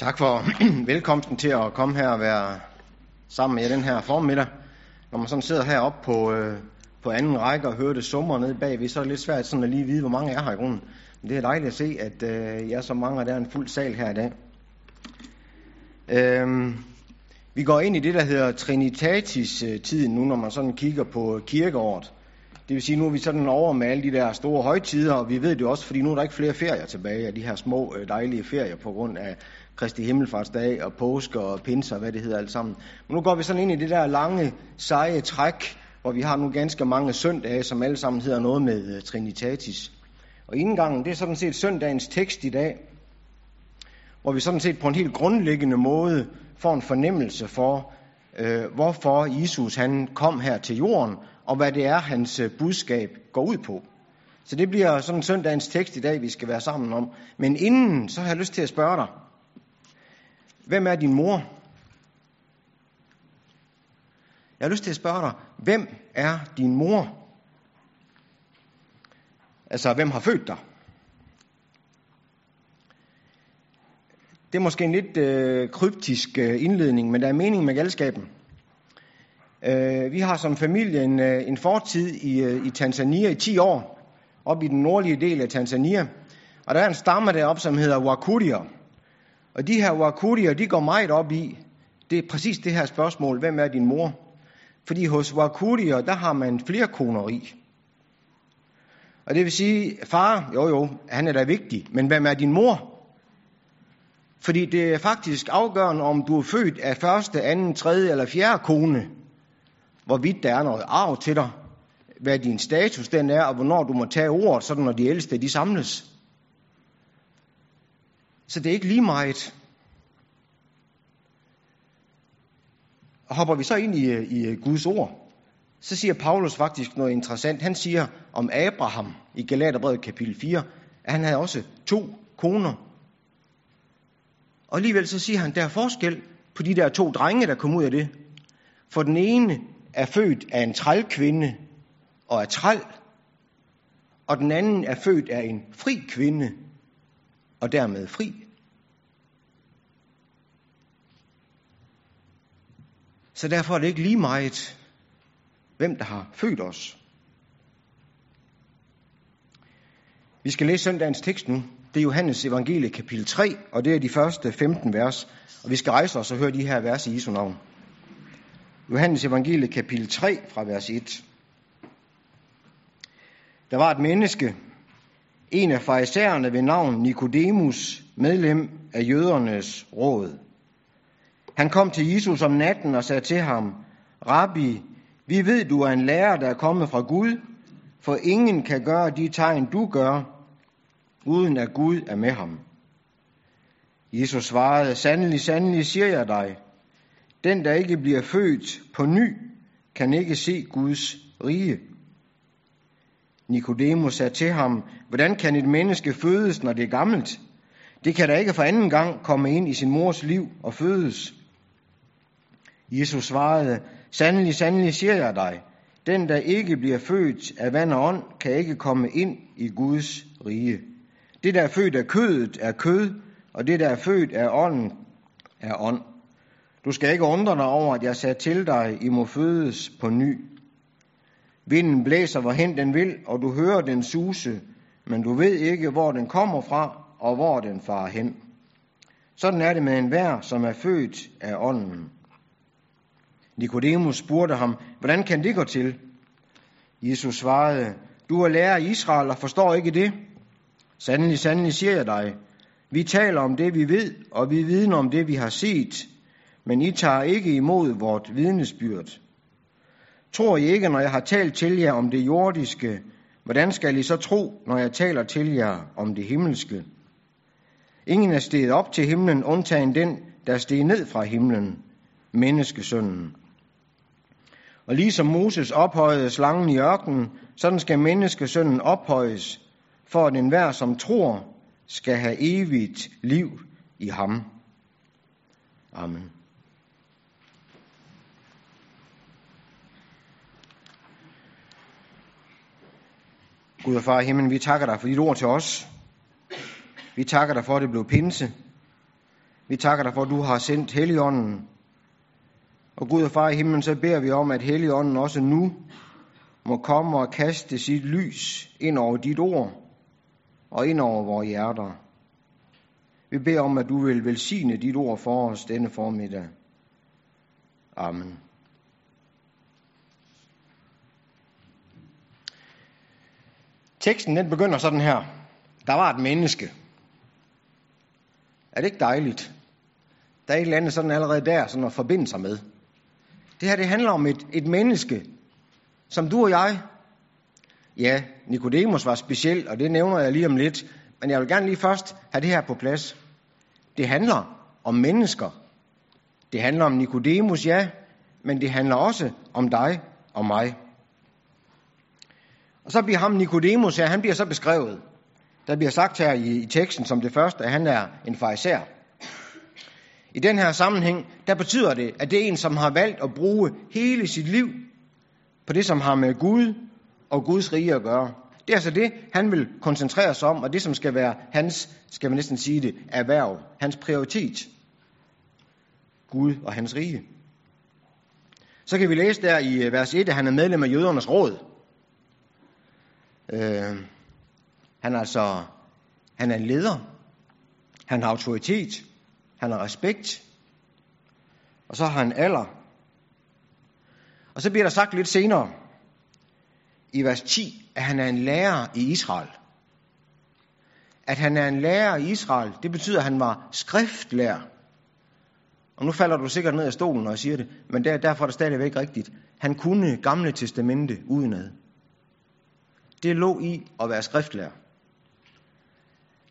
Tak 0.00 0.18
for 0.18 0.44
velkomsten 0.92 1.36
til 1.36 1.48
at 1.48 1.74
komme 1.74 1.96
her 1.96 2.08
og 2.08 2.20
være 2.20 2.60
sammen 3.28 3.54
med 3.54 3.62
jer 3.62 3.68
den 3.76 3.84
her 3.84 4.00
formiddag. 4.00 4.46
Når 5.10 5.18
man 5.18 5.28
sådan 5.28 5.42
sidder 5.42 5.64
heroppe 5.64 6.04
på, 6.04 6.32
øh, 6.32 6.58
på 7.02 7.10
anden 7.10 7.38
række 7.38 7.68
og 7.68 7.74
hører 7.74 7.92
det 7.92 8.04
summer 8.04 8.38
nede 8.38 8.54
bagved, 8.54 8.88
så 8.88 9.00
er 9.00 9.04
det 9.04 9.08
lidt 9.08 9.20
svært 9.20 9.46
sådan 9.46 9.64
at 9.64 9.70
lige 9.70 9.84
vide, 9.84 10.00
hvor 10.00 10.08
mange 10.08 10.32
er 10.32 10.42
her 10.42 10.52
i 10.52 10.54
grunden. 10.54 10.80
Men 11.22 11.30
det 11.30 11.36
er 11.36 11.40
dejligt 11.40 11.68
at 11.68 11.74
se, 11.74 11.96
at 12.00 12.22
øh, 12.22 12.70
jeg 12.70 12.76
er 12.76 12.80
så 12.80 12.94
mange, 12.94 13.20
og 13.20 13.26
der 13.26 13.32
er 13.32 13.36
en 13.36 13.50
fuld 13.50 13.68
sal 13.68 13.94
her 13.94 14.10
i 14.10 14.14
dag. 14.14 14.32
Øhm, 16.08 16.76
vi 17.54 17.62
går 17.62 17.80
ind 17.80 17.96
i 17.96 18.00
det, 18.00 18.14
der 18.14 18.24
hedder 18.24 18.52
Trinitatis-tiden 18.52 20.12
øh, 20.12 20.18
nu, 20.18 20.24
når 20.24 20.36
man 20.36 20.50
sådan 20.50 20.72
kigger 20.72 21.04
på 21.04 21.40
kirkeåret. 21.46 22.12
Det 22.70 22.74
vil 22.74 22.82
sige, 22.82 22.96
nu 22.96 23.06
er 23.06 23.10
vi 23.10 23.18
sådan 23.18 23.48
over 23.48 23.72
med 23.72 23.86
alle 23.86 24.02
de 24.02 24.10
der 24.10 24.32
store 24.32 24.62
højtider, 24.62 25.12
og 25.12 25.28
vi 25.28 25.42
ved 25.42 25.56
det 25.56 25.66
også, 25.66 25.84
fordi 25.84 26.02
nu 26.02 26.10
er 26.10 26.14
der 26.14 26.22
ikke 26.22 26.34
flere 26.34 26.54
ferier 26.54 26.86
tilbage 26.86 27.26
af 27.26 27.34
de 27.34 27.42
her 27.42 27.54
små 27.54 27.94
øh, 27.98 28.08
dejlige 28.08 28.44
ferier 28.44 28.76
på 28.76 28.92
grund 28.92 29.18
af 29.18 29.36
Kristi 29.76 30.04
Himmelfartsdag 30.04 30.84
og 30.84 30.92
påske 30.92 31.40
og 31.40 31.60
pinser 31.60 31.96
og 31.96 32.00
hvad 32.00 32.12
det 32.12 32.20
hedder 32.20 32.38
alt 32.38 32.50
sammen. 32.50 32.76
Men 33.08 33.14
nu 33.14 33.20
går 33.20 33.34
vi 33.34 33.42
sådan 33.42 33.62
ind 33.62 33.72
i 33.72 33.76
det 33.76 33.90
der 33.90 34.06
lange, 34.06 34.52
seje 34.76 35.20
træk, 35.20 35.76
hvor 36.02 36.12
vi 36.12 36.20
har 36.20 36.36
nu 36.36 36.50
ganske 36.50 36.84
mange 36.84 37.12
søndage, 37.12 37.62
som 37.62 37.82
alle 37.82 37.96
sammen 37.96 38.22
hedder 38.22 38.40
noget 38.40 38.62
med 38.62 38.96
øh, 38.96 39.02
Trinitatis. 39.02 39.92
Og 40.46 40.56
indgangen, 40.56 41.04
det 41.04 41.10
er 41.10 41.16
sådan 41.16 41.36
set 41.36 41.54
søndagens 41.54 42.08
tekst 42.08 42.44
i 42.44 42.50
dag, 42.50 42.76
hvor 44.22 44.32
vi 44.32 44.40
sådan 44.40 44.60
set 44.60 44.78
på 44.78 44.88
en 44.88 44.94
helt 44.94 45.14
grundlæggende 45.14 45.76
måde 45.76 46.26
får 46.56 46.74
en 46.74 46.82
fornemmelse 46.82 47.48
for, 47.48 47.92
øh, 48.38 48.64
hvorfor 48.74 49.40
Jesus 49.40 49.74
han 49.74 50.08
kom 50.14 50.40
her 50.40 50.58
til 50.58 50.76
jorden, 50.76 51.16
og 51.50 51.56
hvad 51.56 51.72
det 51.72 51.86
er, 51.86 51.98
hans 51.98 52.40
øh, 52.40 52.50
budskab 52.58 53.18
går 53.32 53.44
ud 53.44 53.58
på. 53.58 53.82
Så 54.44 54.56
det 54.56 54.70
bliver 54.70 55.00
sådan 55.00 55.22
søndagens 55.22 55.68
tekst 55.68 55.96
i 55.96 56.00
dag, 56.00 56.22
vi 56.22 56.28
skal 56.28 56.48
være 56.48 56.60
sammen 56.60 56.92
om. 56.92 57.10
Men 57.36 57.56
inden, 57.56 58.08
så 58.08 58.20
har 58.20 58.28
jeg 58.28 58.36
lyst 58.36 58.52
til 58.52 58.62
at 58.62 58.68
spørge 58.68 58.96
dig, 58.96 59.06
hvem 60.66 60.86
er 60.86 60.94
din 60.94 61.12
mor? 61.12 61.36
Jeg 64.60 64.66
har 64.66 64.68
lyst 64.68 64.82
til 64.82 64.90
at 64.90 64.96
spørge 64.96 65.20
dig, 65.20 65.32
hvem 65.56 65.88
er 66.14 66.38
din 66.56 66.76
mor? 66.76 67.16
Altså, 69.70 69.94
hvem 69.94 70.10
har 70.10 70.20
født 70.20 70.46
dig? 70.46 70.56
Det 74.52 74.58
er 74.58 74.62
måske 74.62 74.84
en 74.84 74.92
lidt 74.92 75.16
øh, 75.16 75.70
kryptisk 75.70 76.38
øh, 76.38 76.62
indledning, 76.62 77.10
men 77.10 77.22
der 77.22 77.28
er 77.28 77.32
mening 77.32 77.64
med 77.64 77.74
galskaben. 77.74 78.28
Øh, 79.62 80.12
vi 80.12 80.20
har 80.20 80.36
som 80.36 80.56
familie 80.56 81.04
en, 81.04 81.20
øh, 81.20 81.48
en 81.48 81.56
fortid 81.56 82.08
i, 82.08 82.40
øh, 82.40 82.66
i 82.66 82.70
Tanzania 82.70 83.30
i 83.30 83.34
10 83.34 83.58
år, 83.58 84.00
op 84.44 84.62
i 84.62 84.68
den 84.68 84.82
nordlige 84.82 85.16
del 85.16 85.40
af 85.40 85.48
Tanzania. 85.48 86.06
Og 86.66 86.74
der 86.74 86.80
er 86.80 86.88
en 86.88 86.94
stamme 86.94 87.32
deroppe, 87.32 87.62
som 87.62 87.78
hedder 87.78 87.98
Wakurier. 87.98 88.66
Og 89.54 89.66
de 89.66 89.74
her 89.80 89.92
Wakurier, 89.92 90.54
de 90.54 90.66
går 90.66 90.80
meget 90.80 91.10
op 91.10 91.32
i, 91.32 91.58
det 92.10 92.18
er 92.18 92.22
præcis 92.30 92.58
det 92.58 92.72
her 92.72 92.86
spørgsmål, 92.86 93.38
hvem 93.38 93.58
er 93.58 93.68
din 93.68 93.86
mor? 93.86 94.12
Fordi 94.86 95.06
hos 95.06 95.34
Wakurier, 95.34 96.00
der 96.00 96.14
har 96.14 96.32
man 96.32 96.60
flere 96.60 96.86
koneri. 96.86 97.54
Og 99.26 99.34
det 99.34 99.44
vil 99.44 99.52
sige, 99.52 99.98
far, 100.04 100.50
jo 100.54 100.68
jo, 100.68 100.88
han 101.08 101.28
er 101.28 101.32
da 101.32 101.42
vigtig, 101.42 101.86
men 101.90 102.06
hvem 102.06 102.26
er 102.26 102.34
din 102.34 102.52
mor? 102.52 102.90
Fordi 104.40 104.66
det 104.66 104.94
er 104.94 104.98
faktisk 104.98 105.48
afgørende, 105.50 106.02
om 106.02 106.24
du 106.28 106.38
er 106.38 106.42
født 106.42 106.78
af 106.78 106.96
første, 106.96 107.42
anden, 107.42 107.74
tredje 107.74 108.10
eller 108.10 108.26
fjerde 108.26 108.58
kone, 108.58 109.08
hvorvidt 110.04 110.42
der 110.42 110.54
er 110.54 110.62
noget 110.62 110.84
arv 110.88 111.16
til 111.22 111.36
dig, 111.36 111.50
hvad 112.20 112.38
din 112.38 112.58
status 112.58 113.08
den 113.08 113.30
er, 113.30 113.42
og 113.42 113.54
hvornår 113.54 113.84
du 113.84 113.92
må 113.92 114.04
tage 114.04 114.28
ordet, 114.28 114.64
sådan 114.64 114.84
når 114.84 114.92
de 114.92 115.06
ældste 115.06 115.38
de 115.38 115.50
samles. 115.50 116.10
Så 118.46 118.60
det 118.60 118.70
er 118.70 118.74
ikke 118.74 118.86
lige 118.86 119.02
meget. 119.02 119.54
Og 123.26 123.36
hopper 123.36 123.54
vi 123.54 123.64
så 123.64 123.76
ind 123.76 123.94
i, 123.94 124.24
i 124.24 124.56
Guds 124.56 124.86
ord, 124.86 125.20
så 125.80 125.96
siger 125.96 126.14
Paulus 126.14 126.54
faktisk 126.54 126.96
noget 126.96 127.12
interessant. 127.12 127.62
Han 127.62 127.74
siger 127.74 128.06
om 128.32 128.50
Abraham 128.52 129.14
i 129.34 129.42
Galaterbrevet 129.42 130.00
kapitel 130.00 130.34
4, 130.40 130.62
at 131.04 131.12
han 131.12 131.24
havde 131.24 131.36
også 131.36 131.62
to 131.86 132.14
koner. 132.36 132.74
Og 134.68 134.76
alligevel 134.76 135.08
så 135.08 135.18
siger 135.18 135.38
han, 135.38 135.54
der 135.54 135.64
er 135.64 135.68
forskel 135.68 136.22
på 136.54 136.62
de 136.62 136.74
der 136.74 136.88
to 136.88 137.10
drenge, 137.10 137.46
der 137.46 137.54
kom 137.54 137.74
ud 137.74 137.84
af 137.84 137.90
det. 137.90 138.08
For 138.88 139.02
den 139.02 139.16
ene 139.16 139.60
er 139.94 140.06
født 140.06 140.46
af 140.52 140.62
en 140.62 140.74
trælkvinde 140.74 141.56
og 142.28 142.42
er 142.42 142.46
træl, 142.46 142.80
og 144.26 144.38
den 144.38 144.52
anden 144.52 144.84
er 144.84 144.94
født 144.94 145.28
af 145.28 145.42
en 145.42 145.64
fri 145.72 146.02
kvinde 146.08 146.52
og 147.60 147.72
dermed 147.72 148.06
fri. 148.06 148.44
Så 153.34 153.48
derfor 153.48 153.74
er 153.74 153.78
det 153.78 153.86
ikke 153.86 154.02
lige 154.02 154.16
meget, 154.16 154.78
hvem 155.76 155.96
der 155.96 156.04
har 156.04 156.30
født 156.32 156.60
os. 156.60 156.98
Vi 160.42 160.50
skal 160.50 160.66
læse 160.66 160.84
søndagens 160.84 161.20
tekst 161.20 161.48
nu. 161.48 161.62
Det 161.94 162.00
er 162.00 162.04
Johannes 162.04 162.44
evangelie 162.44 162.90
kapitel 162.90 163.24
3, 163.24 163.56
og 163.72 163.84
det 163.84 163.94
er 163.94 163.98
de 163.98 164.08
første 164.08 164.52
15 164.52 164.92
vers. 164.92 165.28
Og 165.64 165.70
vi 165.70 165.76
skal 165.76 165.90
rejse 165.90 166.18
os 166.18 166.30
og 166.30 166.38
høre 166.38 166.50
de 166.50 166.66
her 166.66 166.80
vers 166.80 167.06
i 167.06 167.14
Jesu 167.14 167.30
navn. 167.30 167.56
Johannes 168.90 169.24
evangelie 169.24 169.68
kapitel 169.68 170.08
3 170.08 170.38
fra 170.48 170.64
vers 170.64 170.90
1. 170.90 171.24
Der 173.70 173.76
var 173.76 173.90
et 173.90 173.98
menneske, 173.98 174.54
en 175.50 175.70
af 175.70 175.82
farisæerne 175.82 176.52
ved 176.52 176.62
navn 176.62 177.02
Nikodemus, 177.02 178.02
medlem 178.16 178.70
af 178.92 179.08
jødernes 179.08 179.86
råd. 179.96 180.38
Han 181.54 181.70
kom 181.70 181.90
til 181.90 182.12
Jesus 182.12 182.42
om 182.42 182.50
natten 182.52 182.94
og 182.94 183.04
sagde 183.04 183.20
til 183.20 183.38
ham, 183.38 183.74
Rabbi, 184.26 184.82
vi 185.26 185.46
ved, 185.46 185.64
du 185.64 185.80
er 185.80 185.90
en 185.90 186.06
lærer, 186.06 186.36
der 186.36 186.48
er 186.48 186.54
kommet 186.54 186.88
fra 186.88 187.00
Gud, 187.00 187.40
for 188.00 188.18
ingen 188.22 188.62
kan 188.62 188.84
gøre 188.84 189.10
de 189.10 189.28
tegn, 189.28 189.66
du 189.66 189.86
gør, 189.86 190.22
uden 191.24 191.56
at 191.56 191.74
Gud 191.74 192.00
er 192.06 192.16
med 192.16 192.30
ham. 192.30 192.58
Jesus 194.12 194.44
svarede, 194.44 194.94
sandelig, 194.94 195.40
sandelig 195.40 195.86
siger 195.86 196.06
jeg 196.06 196.28
dig, 196.28 196.56
den, 197.44 197.64
der 197.64 197.72
ikke 197.72 197.96
bliver 197.96 198.22
født 198.22 198.82
på 198.94 199.06
ny, 199.06 199.36
kan 199.94 200.12
ikke 200.12 200.36
se 200.36 200.62
Guds 200.62 201.16
rige. 201.44 201.80
Nikodemus 203.48 204.14
sagde 204.14 204.34
til 204.34 204.50
ham, 204.50 204.82
hvordan 205.08 205.36
kan 205.36 205.56
et 205.56 205.68
menneske 205.68 206.12
fødes, 206.12 206.62
når 206.62 206.72
det 206.72 206.82
er 206.82 206.88
gammelt? 206.88 207.40
Det 208.04 208.14
kan 208.14 208.28
da 208.28 208.36
ikke 208.36 208.54
for 208.54 208.62
anden 208.62 208.90
gang 208.90 209.22
komme 209.22 209.56
ind 209.56 209.68
i 209.68 209.74
sin 209.74 209.90
mors 209.90 210.22
liv 210.22 210.48
og 210.62 210.74
fødes. 210.74 211.34
Jesus 212.90 213.24
svarede, 213.24 213.80
sandelig, 214.10 214.54
sandelig 214.54 214.94
siger 214.94 215.14
jeg 215.14 215.34
dig, 215.34 215.60
den, 216.06 216.28
der 216.28 216.36
ikke 216.36 216.76
bliver 216.76 216.98
født 216.98 217.58
af 217.58 217.72
vand 217.72 217.92
og 217.92 218.04
ånd, 218.04 218.22
kan 218.40 218.52
ikke 218.52 218.76
komme 218.76 219.10
ind 219.10 219.38
i 219.56 219.68
Guds 219.68 220.26
rige. 220.46 220.80
Det, 221.44 221.54
der 221.54 221.62
er 221.62 221.68
født 221.68 221.96
af 221.96 222.06
kødet, 222.06 222.58
er 222.60 222.72
kød, 222.72 223.14
og 223.52 223.66
det, 223.66 223.80
der 223.80 223.88
er 223.88 223.96
født 223.96 224.32
af 224.32 224.48
ånden, 224.52 224.92
er 225.60 225.80
ånd. 225.80 226.00
Du 226.84 226.92
skal 226.92 227.12
ikke 227.12 227.24
undre 227.24 227.56
dig 227.56 227.64
over, 227.64 227.94
at 227.94 228.02
jeg 228.02 228.16
sagde 228.16 228.34
til 228.34 228.66
dig, 228.66 228.98
I 229.00 229.08
må 229.08 229.24
fødes 229.24 229.90
på 230.00 230.10
ny. 230.10 230.44
Vinden 231.66 232.04
blæser, 232.04 232.40
hvorhen 232.40 232.76
den 232.76 232.94
vil, 232.94 233.16
og 233.26 233.42
du 233.42 233.52
hører 233.52 233.80
den 233.80 234.02
suse, 234.02 234.60
men 235.06 235.22
du 235.22 235.34
ved 235.34 235.52
ikke, 235.52 235.90
hvor 235.90 236.12
den 236.12 236.26
kommer 236.26 236.60
fra, 236.60 237.02
og 237.18 237.34
hvor 237.34 237.60
den 237.60 237.80
farer 237.80 238.08
hen. 238.08 238.36
Sådan 239.36 239.60
er 239.60 239.72
det 239.72 239.82
med 239.82 239.98
enhver, 239.98 240.40
som 240.40 240.64
er 240.64 240.72
født 240.72 241.30
af 241.40 241.54
ånden. 241.58 242.10
Nikodemus 243.56 244.16
spurgte 244.16 244.54
ham, 244.54 244.76
hvordan 245.00 245.22
kan 245.22 245.44
det 245.44 245.54
gå 245.54 245.64
til? 245.64 245.94
Jesus 247.02 247.36
svarede, 247.36 247.94
du 248.28 248.42
er 248.42 248.48
lærer 248.48 248.76
i 248.76 248.90
Israel 248.90 249.30
og 249.30 249.38
forstår 249.38 249.74
ikke 249.74 249.90
det. 249.90 250.12
Sandelig, 250.98 251.38
sandelig 251.38 251.74
siger 251.74 251.96
jeg 251.96 252.06
dig, 252.06 252.34
vi 252.90 253.04
taler 253.04 253.40
om 253.40 253.56
det, 253.56 253.74
vi 253.74 253.88
ved, 253.88 254.14
og 254.32 254.50
vi 254.50 254.62
vidner 254.62 254.96
om 254.96 255.10
det, 255.10 255.28
vi 255.28 255.34
har 255.34 255.48
set, 255.48 255.94
men 256.64 256.82
I 256.82 256.90
tager 256.90 257.22
ikke 257.22 257.56
imod 257.56 257.92
vort 257.92 258.30
vidnesbyrd. 258.34 259.20
Tror 260.32 260.56
I 260.56 260.64
ikke, 260.64 260.88
når 260.88 261.00
jeg 261.00 261.10
har 261.10 261.20
talt 261.20 261.54
til 261.54 261.78
jer 261.78 261.92
om 261.92 262.10
det 262.10 262.26
jordiske, 262.26 263.00
hvordan 263.44 263.72
skal 263.72 263.96
I 263.96 264.02
så 264.02 264.16
tro, 264.16 264.62
når 264.66 264.78
jeg 264.78 264.92
taler 264.92 265.22
til 265.22 265.54
jer 265.54 265.78
om 265.96 266.14
det 266.14 266.24
himmelske? 266.24 266.84
Ingen 268.06 268.32
er 268.32 268.38
steget 268.38 268.70
op 268.70 268.92
til 268.92 269.06
himlen, 269.06 269.44
undtagen 269.44 269.94
den, 269.94 270.18
der 270.46 270.58
steg 270.58 270.84
ned 270.84 271.06
fra 271.06 271.22
himlen, 271.22 271.78
menneskesønnen. 272.32 273.36
Og 274.86 274.94
ligesom 274.94 275.26
Moses 275.26 275.70
ophøjede 275.70 276.30
slangen 276.30 276.68
i 276.68 276.78
ørkenen, 276.78 277.30
sådan 277.56 277.78
skal 277.80 277.98
menneskesønnen 277.98 278.80
ophøjes, 278.80 279.60
for 280.06 280.26
at 280.26 280.36
enhver, 280.36 280.72
som 280.72 280.96
tror, 280.96 281.44
skal 281.86 282.16
have 282.16 282.36
evigt 282.38 283.08
liv 283.22 283.60
i 283.98 284.08
ham. 284.08 284.42
Amen. 285.92 286.30
Gud 293.84 293.96
og 293.96 294.02
far 294.02 294.20
i 294.20 294.24
himlen, 294.24 294.50
vi 294.50 294.58
takker 294.58 294.86
dig 294.86 295.00
for 295.00 295.08
dit 295.08 295.18
ord 295.18 295.36
til 295.36 295.46
os. 295.46 295.88
Vi 297.16 297.24
takker 297.24 297.54
dig 297.54 297.64
for, 297.64 297.76
at 297.76 297.82
det 297.82 297.90
blev 297.90 298.04
pinse. 298.04 298.52
Vi 299.68 299.76
takker 299.76 300.02
dig 300.02 300.14
for, 300.14 300.22
at 300.22 300.28
du 300.28 300.40
har 300.40 300.58
sendt 300.58 300.92
Helligånden. 300.92 301.68
Og 302.96 303.08
Gud 303.08 303.22
og 303.22 303.30
Far 303.30 303.48
i 303.48 303.56
himlen, 303.56 303.82
så 303.82 303.94
beder 303.94 304.20
vi 304.20 304.30
om, 304.30 304.50
at 304.50 304.62
Helligånden 304.62 305.16
også 305.16 305.40
nu 305.40 305.72
må 306.64 306.76
komme 306.76 307.18
og 307.18 307.30
kaste 307.30 307.78
sit 307.78 308.04
lys 308.04 308.70
ind 308.80 308.98
over 308.98 309.16
dit 309.16 309.38
ord 309.38 309.72
og 310.70 310.86
ind 310.86 311.00
over 311.00 311.24
vores 311.24 311.48
hjerter. 311.48 311.92
Vi 313.30 313.38
beder 313.38 313.60
om, 313.60 313.78
at 313.78 313.88
du 313.88 313.98
vil 313.98 314.24
velsigne 314.24 314.76
dit 314.76 314.96
ord 314.96 315.18
for 315.18 315.50
os 315.50 315.64
denne 315.64 315.90
formiddag. 315.90 316.48
Amen. 317.96 318.38
Teksten 324.00 324.36
den 324.36 324.50
begynder 324.50 324.78
sådan 324.78 325.00
her. 325.00 325.24
Der 325.86 325.92
var 325.92 326.14
et 326.14 326.20
menneske. 326.20 326.72
Er 328.72 328.80
det 328.80 328.86
ikke 328.86 329.00
dejligt? 329.00 329.52
Der 330.48 330.54
er 330.54 330.58
et 330.58 330.62
eller 330.62 330.76
andet 330.76 330.92
sådan 330.92 331.10
allerede 331.10 331.44
der, 331.44 331.66
sådan 331.66 331.84
at 331.84 331.92
forbinde 331.92 332.26
sig 332.26 332.40
med. 332.40 332.58
Det 333.60 333.68
her 333.68 333.76
det 333.76 333.88
handler 333.88 334.10
om 334.10 334.26
et, 334.26 334.46
et 334.52 334.66
menneske, 334.66 335.26
som 336.08 336.30
du 336.30 336.42
og 336.42 336.50
jeg. 336.50 336.80
Ja, 337.96 338.22
Nikodemus 338.46 339.06
var 339.06 339.14
speciel, 339.14 339.68
og 339.68 339.78
det 339.78 339.90
nævner 339.90 340.18
jeg 340.18 340.32
lige 340.32 340.46
om 340.46 340.56
lidt. 340.56 340.84
Men 341.20 341.30
jeg 341.30 341.40
vil 341.40 341.48
gerne 341.48 341.66
lige 341.66 341.76
først 341.76 342.16
have 342.30 342.40
det 342.40 342.50
her 342.50 342.60
på 342.60 342.74
plads. 342.74 343.16
Det 343.96 344.08
handler 344.08 344.66
om 344.84 344.94
mennesker. 344.94 345.50
Det 346.52 346.62
handler 346.62 346.84
om 346.84 346.92
Nikodemus, 346.92 347.66
ja, 347.66 347.88
men 348.42 348.60
det 348.60 348.70
handler 348.70 348.94
også 348.94 349.30
om 349.54 349.68
dig 349.68 350.00
og 350.34 350.46
mig. 350.46 350.76
Og 352.90 352.92
så 352.92 353.02
bliver 353.02 353.18
ham 353.18 353.32
Nikodemus 353.32 353.96
her, 353.96 354.06
han 354.06 354.20
bliver 354.20 354.34
så 354.34 354.44
beskrevet. 354.44 355.00
Der 355.66 355.76
bliver 355.76 355.90
sagt 355.90 356.18
her 356.18 356.32
i, 356.32 356.56
i 356.56 356.66
teksten 356.66 357.04
som 357.04 357.20
det 357.20 357.32
første, 357.32 357.64
at 357.64 357.70
han 357.70 357.86
er 357.86 358.06
en 358.26 358.36
fariser. 358.36 358.80
I 360.34 360.38
den 360.38 360.58
her 360.58 360.72
sammenhæng, 360.72 361.26
der 361.46 361.54
betyder 361.54 361.94
det, 361.94 362.14
at 362.18 362.30
det 362.30 362.42
er 362.42 362.48
en, 362.48 362.56
som 362.56 362.76
har 362.76 362.90
valgt 362.90 363.22
at 363.22 363.34
bruge 363.34 363.70
hele 363.90 364.28
sit 364.28 364.48
liv 364.48 364.68
på 365.66 365.72
det, 365.72 365.86
som 365.86 366.00
har 366.00 366.14
med 366.14 366.34
Gud 366.34 366.74
og 367.30 367.44
Guds 367.44 367.72
rige 367.72 367.94
at 367.94 368.02
gøre. 368.02 368.32
Det 368.66 368.72
er 368.72 368.76
altså 368.76 368.90
det, 368.90 369.12
han 369.32 369.52
vil 369.52 369.68
koncentrere 369.80 370.34
sig 370.34 370.48
om, 370.48 370.62
og 370.62 370.72
det, 370.72 370.82
som 370.82 370.94
skal 370.94 371.14
være 371.14 371.34
hans, 371.52 371.88
skal 372.10 372.30
man 372.30 372.36
næsten 372.36 372.56
sige 372.56 372.80
det, 372.80 372.94
erhverv, 373.08 373.58
hans 373.80 373.96
prioritet. 373.96 374.68
Gud 376.30 376.54
og 376.64 376.72
hans 376.72 376.96
rige. 376.96 377.22
Så 378.84 378.98
kan 378.98 379.08
vi 379.08 379.14
læse 379.14 379.42
der 379.42 379.58
i 379.58 379.82
øh, 379.82 379.92
vers 379.92 380.14
1, 380.14 380.28
at 380.28 380.34
han 380.34 380.46
er 380.46 380.50
medlem 380.50 380.82
af 380.82 380.88
jødernes 380.88 381.28
råd. 381.28 381.69
Øh, 383.52 383.96
han 385.00 385.14
er 385.14 385.18
altså 385.18 385.64
han 386.40 386.50
er 386.50 386.56
en 386.56 386.66
leder. 386.66 386.98
Han 388.06 388.22
har 388.22 388.30
autoritet. 388.30 389.04
Han 389.58 389.70
har 389.70 389.84
respekt. 389.84 390.42
Og 391.88 391.96
så 391.96 392.06
har 392.06 392.18
han 392.18 392.32
alder. 392.32 392.64
Og 394.54 394.62
så 394.62 394.70
bliver 394.70 394.84
der 394.84 394.90
sagt 394.90 395.14
lidt 395.14 395.28
senere 395.28 395.70
i 397.12 397.22
vers 397.22 397.42
10, 397.42 397.90
at 397.94 398.02
han 398.02 398.18
er 398.18 398.28
en 398.28 398.38
lærer 398.38 398.86
i 398.94 399.10
Israel. 399.10 399.48
At 401.26 401.38
han 401.38 401.56
er 401.56 401.68
en 401.68 401.80
lærer 401.80 402.16
i 402.16 402.30
Israel, 402.30 402.72
det 402.82 402.92
betyder, 402.92 403.18
at 403.18 403.24
han 403.24 403.40
var 403.40 403.68
skriftlærer. 403.72 404.60
Og 405.96 406.06
nu 406.06 406.12
falder 406.12 406.36
du 406.36 406.48
sikkert 406.48 406.74
ned 406.74 406.84
af 406.84 406.92
stolen, 406.92 407.22
når 407.22 407.30
jeg 407.30 407.38
siger 407.38 407.56
det, 407.56 407.68
men 407.88 408.04
der, 408.04 408.16
derfor 408.16 408.44
er 408.44 408.46
det 408.46 408.54
stadigvæk 408.54 408.96
rigtigt. 408.96 409.30
Han 409.58 409.74
kunne 409.74 410.16
gamle 410.16 410.52
testamente 410.52 411.18
udenad. 411.26 411.70
Det 413.22 413.36
lå 413.36 413.60
i 413.60 413.86
at 414.00 414.10
være 414.10 414.22
skriftlærer. 414.22 414.70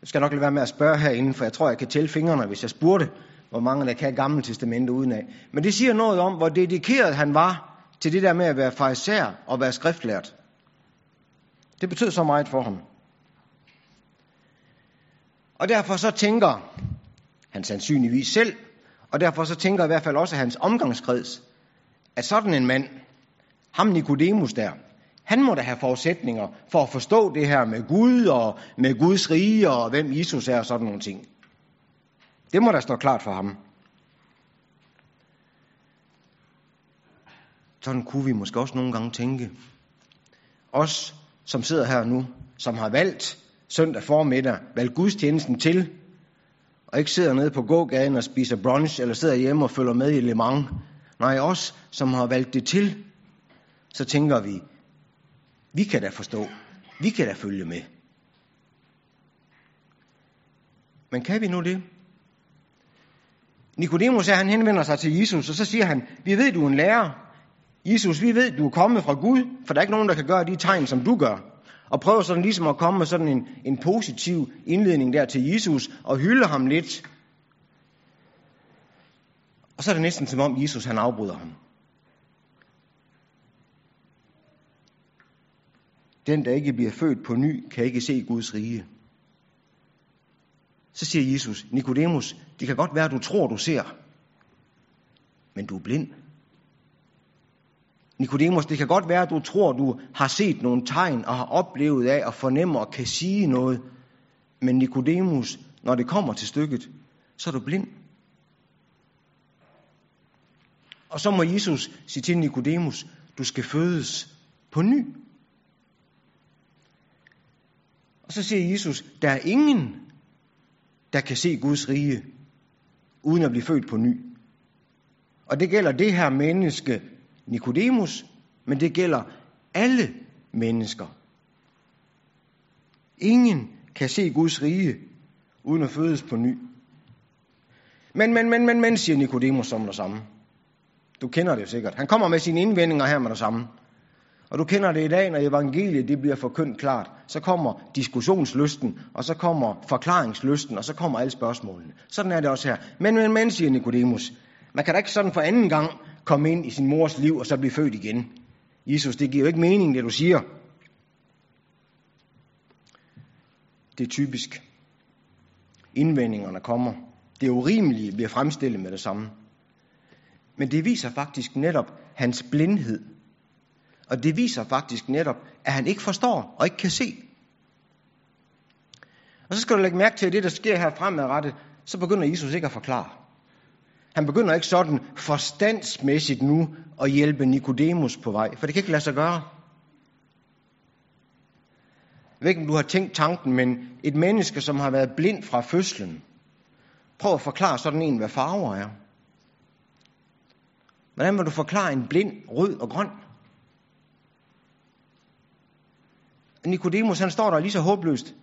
Jeg 0.00 0.08
skal 0.08 0.20
nok 0.20 0.30
lade 0.32 0.40
være 0.40 0.50
med 0.50 0.62
at 0.62 0.68
spørge 0.68 0.98
herinde, 0.98 1.34
for 1.34 1.44
jeg 1.44 1.52
tror, 1.52 1.68
jeg 1.68 1.78
kan 1.78 1.88
tælle 1.88 2.08
fingrene, 2.08 2.46
hvis 2.46 2.62
jeg 2.62 2.70
spurgte, 2.70 3.10
hvor 3.50 3.60
mange 3.60 3.86
der 3.86 3.92
kan 3.92 4.14
gamle 4.14 4.42
testamente 4.42 4.92
udenad. 4.92 5.22
Men 5.52 5.64
det 5.64 5.74
siger 5.74 5.92
noget 5.92 6.20
om, 6.20 6.34
hvor 6.34 6.48
dedikeret 6.48 7.16
han 7.16 7.34
var 7.34 7.82
til 8.00 8.12
det 8.12 8.22
der 8.22 8.32
med 8.32 8.46
at 8.46 8.56
være 8.56 8.72
fariser 8.72 9.32
og 9.46 9.60
være 9.60 9.72
skriftlært. 9.72 10.34
Det 11.80 11.88
betød 11.88 12.10
så 12.10 12.24
meget 12.24 12.48
for 12.48 12.62
ham. 12.62 12.78
Og 15.54 15.68
derfor 15.68 15.96
så 15.96 16.10
tænker 16.10 16.70
han 17.50 17.64
sandsynligvis 17.64 18.28
selv, 18.28 18.56
og 19.10 19.20
derfor 19.20 19.44
så 19.44 19.54
tænker 19.54 19.84
i 19.84 19.86
hvert 19.86 20.02
fald 20.02 20.16
også 20.16 20.36
hans 20.36 20.56
omgangskreds, 20.60 21.42
at 22.16 22.24
sådan 22.24 22.54
en 22.54 22.66
mand, 22.66 22.88
ham 23.70 23.86
Nikodemus 23.86 24.52
der, 24.52 24.72
han 25.30 25.42
må 25.42 25.54
da 25.54 25.60
have 25.60 25.76
forudsætninger 25.76 26.48
for 26.68 26.82
at 26.82 26.88
forstå 26.88 27.34
det 27.34 27.46
her 27.46 27.64
med 27.64 27.88
Gud 27.88 28.26
og 28.26 28.58
med 28.76 28.98
Guds 28.98 29.30
rige 29.30 29.70
og 29.70 29.90
hvem 29.90 30.12
Jesus 30.12 30.48
er 30.48 30.58
og 30.58 30.66
sådan 30.66 30.84
nogle 30.84 31.00
ting. 31.00 31.26
Det 32.52 32.62
må 32.62 32.72
da 32.72 32.80
stå 32.80 32.96
klart 32.96 33.22
for 33.22 33.32
ham. 33.32 33.56
Sådan 37.80 38.02
kunne 38.02 38.24
vi 38.24 38.32
måske 38.32 38.60
også 38.60 38.74
nogle 38.74 38.92
gange 38.92 39.10
tænke. 39.10 39.50
Os, 40.72 41.14
som 41.44 41.62
sidder 41.62 41.84
her 41.86 42.04
nu, 42.04 42.26
som 42.58 42.78
har 42.78 42.88
valgt 42.88 43.38
søndag 43.68 44.02
formiddag, 44.02 44.58
valgt 44.76 44.94
gudstjenesten 44.94 45.58
til, 45.60 45.90
og 46.86 46.98
ikke 46.98 47.10
sidder 47.10 47.32
nede 47.32 47.50
på 47.50 47.62
gågaden 47.62 48.16
og 48.16 48.24
spiser 48.24 48.56
brunch, 48.56 49.00
eller 49.00 49.14
sidder 49.14 49.34
hjemme 49.34 49.64
og 49.64 49.70
følger 49.70 49.92
med 49.92 50.12
i 50.12 50.20
Le 50.20 50.34
Mans. 50.34 50.66
Nej, 51.18 51.38
os, 51.38 51.74
som 51.90 52.14
har 52.14 52.26
valgt 52.26 52.54
det 52.54 52.66
til, 52.66 53.04
så 53.94 54.04
tænker 54.04 54.40
vi, 54.40 54.62
vi 55.72 55.84
kan 55.84 56.02
da 56.02 56.08
forstå. 56.08 56.46
Vi 57.00 57.10
kan 57.10 57.26
da 57.26 57.32
følge 57.32 57.64
med. 57.64 57.82
Men 61.10 61.22
kan 61.22 61.40
vi 61.40 61.48
nu 61.48 61.60
det? 61.60 61.82
Nikodemus 63.76 64.28
er, 64.28 64.34
han 64.34 64.48
henvender 64.48 64.82
sig 64.82 64.98
til 64.98 65.18
Jesus, 65.18 65.48
og 65.48 65.54
så 65.54 65.64
siger 65.64 65.84
han, 65.84 66.02
vi 66.24 66.38
ved, 66.38 66.52
du 66.52 66.64
er 66.64 66.68
en 66.68 66.74
lærer. 66.74 67.10
Jesus, 67.84 68.22
vi 68.22 68.34
ved, 68.34 68.52
du 68.52 68.66
er 68.66 68.70
kommet 68.70 69.04
fra 69.04 69.14
Gud, 69.14 69.42
for 69.66 69.74
der 69.74 69.80
er 69.80 69.82
ikke 69.82 69.92
nogen, 69.92 70.08
der 70.08 70.14
kan 70.14 70.26
gøre 70.26 70.44
de 70.44 70.56
tegn, 70.56 70.86
som 70.86 71.04
du 71.04 71.16
gør. 71.16 71.38
Og 71.90 72.00
prøver 72.00 72.22
sådan 72.22 72.42
ligesom 72.42 72.66
at 72.66 72.76
komme 72.76 72.98
med 72.98 73.06
sådan 73.06 73.28
en, 73.28 73.48
en 73.64 73.78
positiv 73.78 74.52
indledning 74.66 75.12
der 75.12 75.24
til 75.24 75.46
Jesus, 75.46 75.90
og 76.04 76.18
hylde 76.18 76.46
ham 76.46 76.66
lidt. 76.66 77.10
Og 79.76 79.84
så 79.84 79.90
er 79.90 79.94
det 79.94 80.02
næsten 80.02 80.26
som 80.26 80.40
om 80.40 80.62
Jesus 80.62 80.84
han 80.84 80.98
afbryder 80.98 81.38
ham. 81.38 81.52
Den, 86.30 86.44
der 86.44 86.52
ikke 86.52 86.72
bliver 86.72 86.90
født 86.90 87.24
på 87.24 87.34
ny, 87.34 87.68
kan 87.68 87.84
ikke 87.84 88.00
se 88.00 88.22
Guds 88.22 88.54
rige. 88.54 88.84
Så 90.92 91.04
siger 91.04 91.32
Jesus, 91.32 91.66
Nikodemus, 91.70 92.36
det 92.60 92.66
kan 92.66 92.76
godt 92.76 92.94
være, 92.94 93.04
at 93.04 93.10
du 93.10 93.18
tror, 93.18 93.46
du 93.46 93.56
ser, 93.56 93.96
men 95.54 95.66
du 95.66 95.76
er 95.76 95.80
blind. 95.80 96.08
Nikodemus, 98.18 98.66
det 98.66 98.78
kan 98.78 98.86
godt 98.86 99.08
være, 99.08 99.22
at 99.22 99.30
du 99.30 99.40
tror, 99.40 99.72
du 99.72 100.00
har 100.14 100.28
set 100.28 100.62
nogle 100.62 100.86
tegn 100.86 101.24
og 101.24 101.36
har 101.36 101.44
oplevet 101.44 102.06
af 102.06 102.26
og 102.26 102.34
fornemmer 102.34 102.80
og 102.80 102.90
kan 102.90 103.06
sige 103.06 103.46
noget. 103.46 103.82
Men 104.60 104.78
Nikodemus, 104.78 105.58
når 105.82 105.94
det 105.94 106.06
kommer 106.06 106.32
til 106.32 106.48
stykket, 106.48 106.90
så 107.36 107.50
er 107.50 107.52
du 107.52 107.60
blind. 107.60 107.88
Og 111.08 111.20
så 111.20 111.30
må 111.30 111.42
Jesus 111.42 111.90
sige 112.06 112.22
til 112.22 112.38
Nikodemus, 112.38 113.06
du 113.38 113.44
skal 113.44 113.64
fødes 113.64 114.36
på 114.70 114.82
ny. 114.82 115.06
Og 118.30 118.34
så 118.34 118.42
siger 118.42 118.70
Jesus, 118.70 119.04
der 119.22 119.30
er 119.30 119.38
ingen, 119.38 119.96
der 121.12 121.20
kan 121.20 121.36
se 121.36 121.56
Guds 121.56 121.88
rige, 121.88 122.24
uden 123.22 123.42
at 123.42 123.50
blive 123.50 123.62
født 123.62 123.88
på 123.88 123.96
ny. 123.96 124.20
Og 125.46 125.60
det 125.60 125.70
gælder 125.70 125.92
det 125.92 126.12
her 126.12 126.30
menneske, 126.30 127.02
Nikodemus, 127.46 128.26
men 128.64 128.80
det 128.80 128.92
gælder 128.92 129.22
alle 129.74 130.14
mennesker. 130.52 131.06
Ingen 133.18 133.70
kan 133.94 134.08
se 134.08 134.30
Guds 134.30 134.62
rige, 134.62 134.96
uden 135.64 135.82
at 135.82 135.90
fødes 135.90 136.22
på 136.22 136.36
ny. 136.36 136.58
Men, 138.14 138.34
men, 138.34 138.50
men, 138.50 138.66
men, 138.66 138.80
men, 138.80 138.96
siger 138.96 139.16
Nikodemus 139.18 139.66
som 139.66 139.86
det 139.86 139.94
samme. 139.94 140.22
Du 141.20 141.28
kender 141.28 141.54
det 141.54 141.62
jo 141.62 141.66
sikkert. 141.66 141.94
Han 141.94 142.06
kommer 142.06 142.28
med 142.28 142.38
sine 142.38 142.62
indvendinger 142.62 143.06
her 143.06 143.18
med 143.18 143.30
det 143.30 143.38
samme. 143.38 143.66
Og 144.50 144.58
du 144.58 144.64
kender 144.64 144.92
det 144.92 145.04
i 145.04 145.08
dag, 145.08 145.30
når 145.30 145.38
evangeliet 145.38 146.08
det 146.08 146.20
bliver 146.20 146.36
forkyndt 146.36 146.78
klart. 146.78 147.10
Så 147.26 147.40
kommer 147.40 147.90
diskussionslysten, 147.96 148.98
og 149.14 149.24
så 149.24 149.34
kommer 149.34 149.84
forklaringslysten, 149.88 150.78
og 150.78 150.84
så 150.84 150.94
kommer 150.94 151.18
alle 151.18 151.30
spørgsmålene. 151.30 151.92
Sådan 152.08 152.32
er 152.32 152.40
det 152.40 152.50
også 152.50 152.68
her. 152.68 152.76
Men, 153.00 153.14
men, 153.14 153.32
men, 153.32 153.50
siger 153.50 153.70
Nikodemus. 153.70 154.32
Man 154.72 154.84
kan 154.84 154.94
da 154.94 154.98
ikke 154.98 155.10
sådan 155.10 155.32
for 155.32 155.40
anden 155.40 155.68
gang 155.68 155.90
komme 156.24 156.50
ind 156.52 156.66
i 156.66 156.70
sin 156.70 156.86
mors 156.86 157.18
liv, 157.18 157.36
og 157.36 157.46
så 157.46 157.56
blive 157.56 157.70
født 157.70 157.94
igen. 157.94 158.32
Jesus, 158.86 159.16
det 159.16 159.30
giver 159.30 159.42
jo 159.42 159.46
ikke 159.46 159.60
mening, 159.60 159.94
det 159.94 160.04
du 160.04 160.10
siger. 160.10 160.40
Det 163.98 164.04
er 164.04 164.10
typisk. 164.10 164.62
Indvendingerne 165.94 166.60
kommer. 166.60 166.92
Det 167.40 167.48
urimelige 167.48 168.12
bliver 168.12 168.28
fremstillet 168.28 168.80
med 168.80 168.90
det 168.90 169.00
samme. 169.00 169.30
Men 170.56 170.70
det 170.70 170.84
viser 170.84 171.10
faktisk 171.10 171.56
netop 171.56 172.00
hans 172.14 172.42
blindhed 172.50 173.00
og 174.10 174.22
det 174.22 174.36
viser 174.36 174.64
faktisk 174.64 175.08
netop, 175.08 175.36
at 175.64 175.72
han 175.72 175.86
ikke 175.86 176.02
forstår 176.02 176.54
og 176.58 176.66
ikke 176.66 176.76
kan 176.76 176.90
se. 176.90 177.16
Og 179.48 179.54
så 179.54 179.60
skal 179.60 179.76
du 179.76 179.82
lægge 179.82 179.96
mærke 179.96 180.16
til, 180.16 180.26
at 180.26 180.32
det, 180.32 180.42
der 180.42 180.48
sker 180.48 180.76
her 180.76 180.90
fremadrettet, 180.94 181.54
så 181.84 181.98
begynder 181.98 182.28
Jesus 182.28 182.54
ikke 182.54 182.66
at 182.66 182.72
forklare. 182.72 183.08
Han 184.14 184.26
begynder 184.26 184.54
ikke 184.54 184.66
sådan 184.66 185.00
forstandsmæssigt 185.16 186.42
nu 186.42 186.68
at 187.00 187.10
hjælpe 187.10 187.46
Nikodemus 187.46 188.16
på 188.16 188.30
vej, 188.30 188.56
for 188.56 188.66
det 188.66 188.74
kan 188.74 188.80
ikke 188.80 188.90
lade 188.90 189.02
sig 189.02 189.14
gøre. 189.14 189.42
Jeg 192.40 192.46
ved 192.46 192.48
ikke, 192.48 192.60
om 192.60 192.66
du 192.66 192.74
har 192.74 192.82
tænkt 192.82 193.14
tanken, 193.14 193.52
men 193.52 193.88
et 194.02 194.14
menneske, 194.14 194.60
som 194.60 194.80
har 194.80 194.90
været 194.90 195.10
blind 195.16 195.42
fra 195.42 195.60
fødslen, 195.60 196.22
prøv 197.18 197.34
at 197.34 197.40
forklare 197.40 197.78
sådan 197.78 198.02
en, 198.02 198.16
hvad 198.16 198.28
farver 198.28 198.74
er. 198.74 198.88
Hvordan 201.14 201.38
vil 201.38 201.46
du 201.46 201.50
forklare 201.50 201.92
en 201.92 202.06
blind, 202.08 202.32
rød 202.48 202.80
og 202.80 202.90
grøn? 202.90 203.08
Nikodemus, 206.66 207.18
han 207.18 207.30
står 207.30 207.50
der 207.50 207.58
lige 207.58 207.72
så 207.72 207.80
håbløst. 207.80 208.34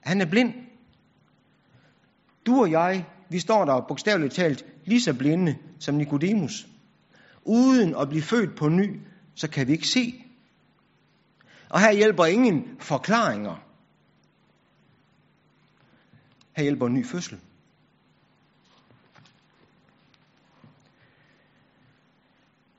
Han 0.00 0.20
er 0.20 0.26
blind. 0.26 0.54
Du 2.46 2.60
og 2.60 2.70
jeg, 2.70 3.06
vi 3.28 3.38
står 3.38 3.64
der 3.64 3.80
bogstaveligt 3.88 4.34
talt 4.34 4.64
lige 4.84 5.02
så 5.02 5.14
blinde 5.14 5.56
som 5.78 5.94
Nikodemus. 5.94 6.66
Uden 7.44 7.94
at 7.94 8.08
blive 8.08 8.22
født 8.22 8.56
på 8.56 8.68
ny, 8.68 9.00
så 9.34 9.50
kan 9.50 9.66
vi 9.66 9.72
ikke 9.72 9.88
se. 9.88 10.24
Og 11.70 11.80
her 11.80 11.92
hjælper 11.92 12.24
ingen 12.24 12.76
forklaringer. 12.80 13.56
Her 16.56 16.62
hjælper 16.62 16.86
en 16.86 16.94
ny 16.94 17.06
fødsel. 17.06 17.38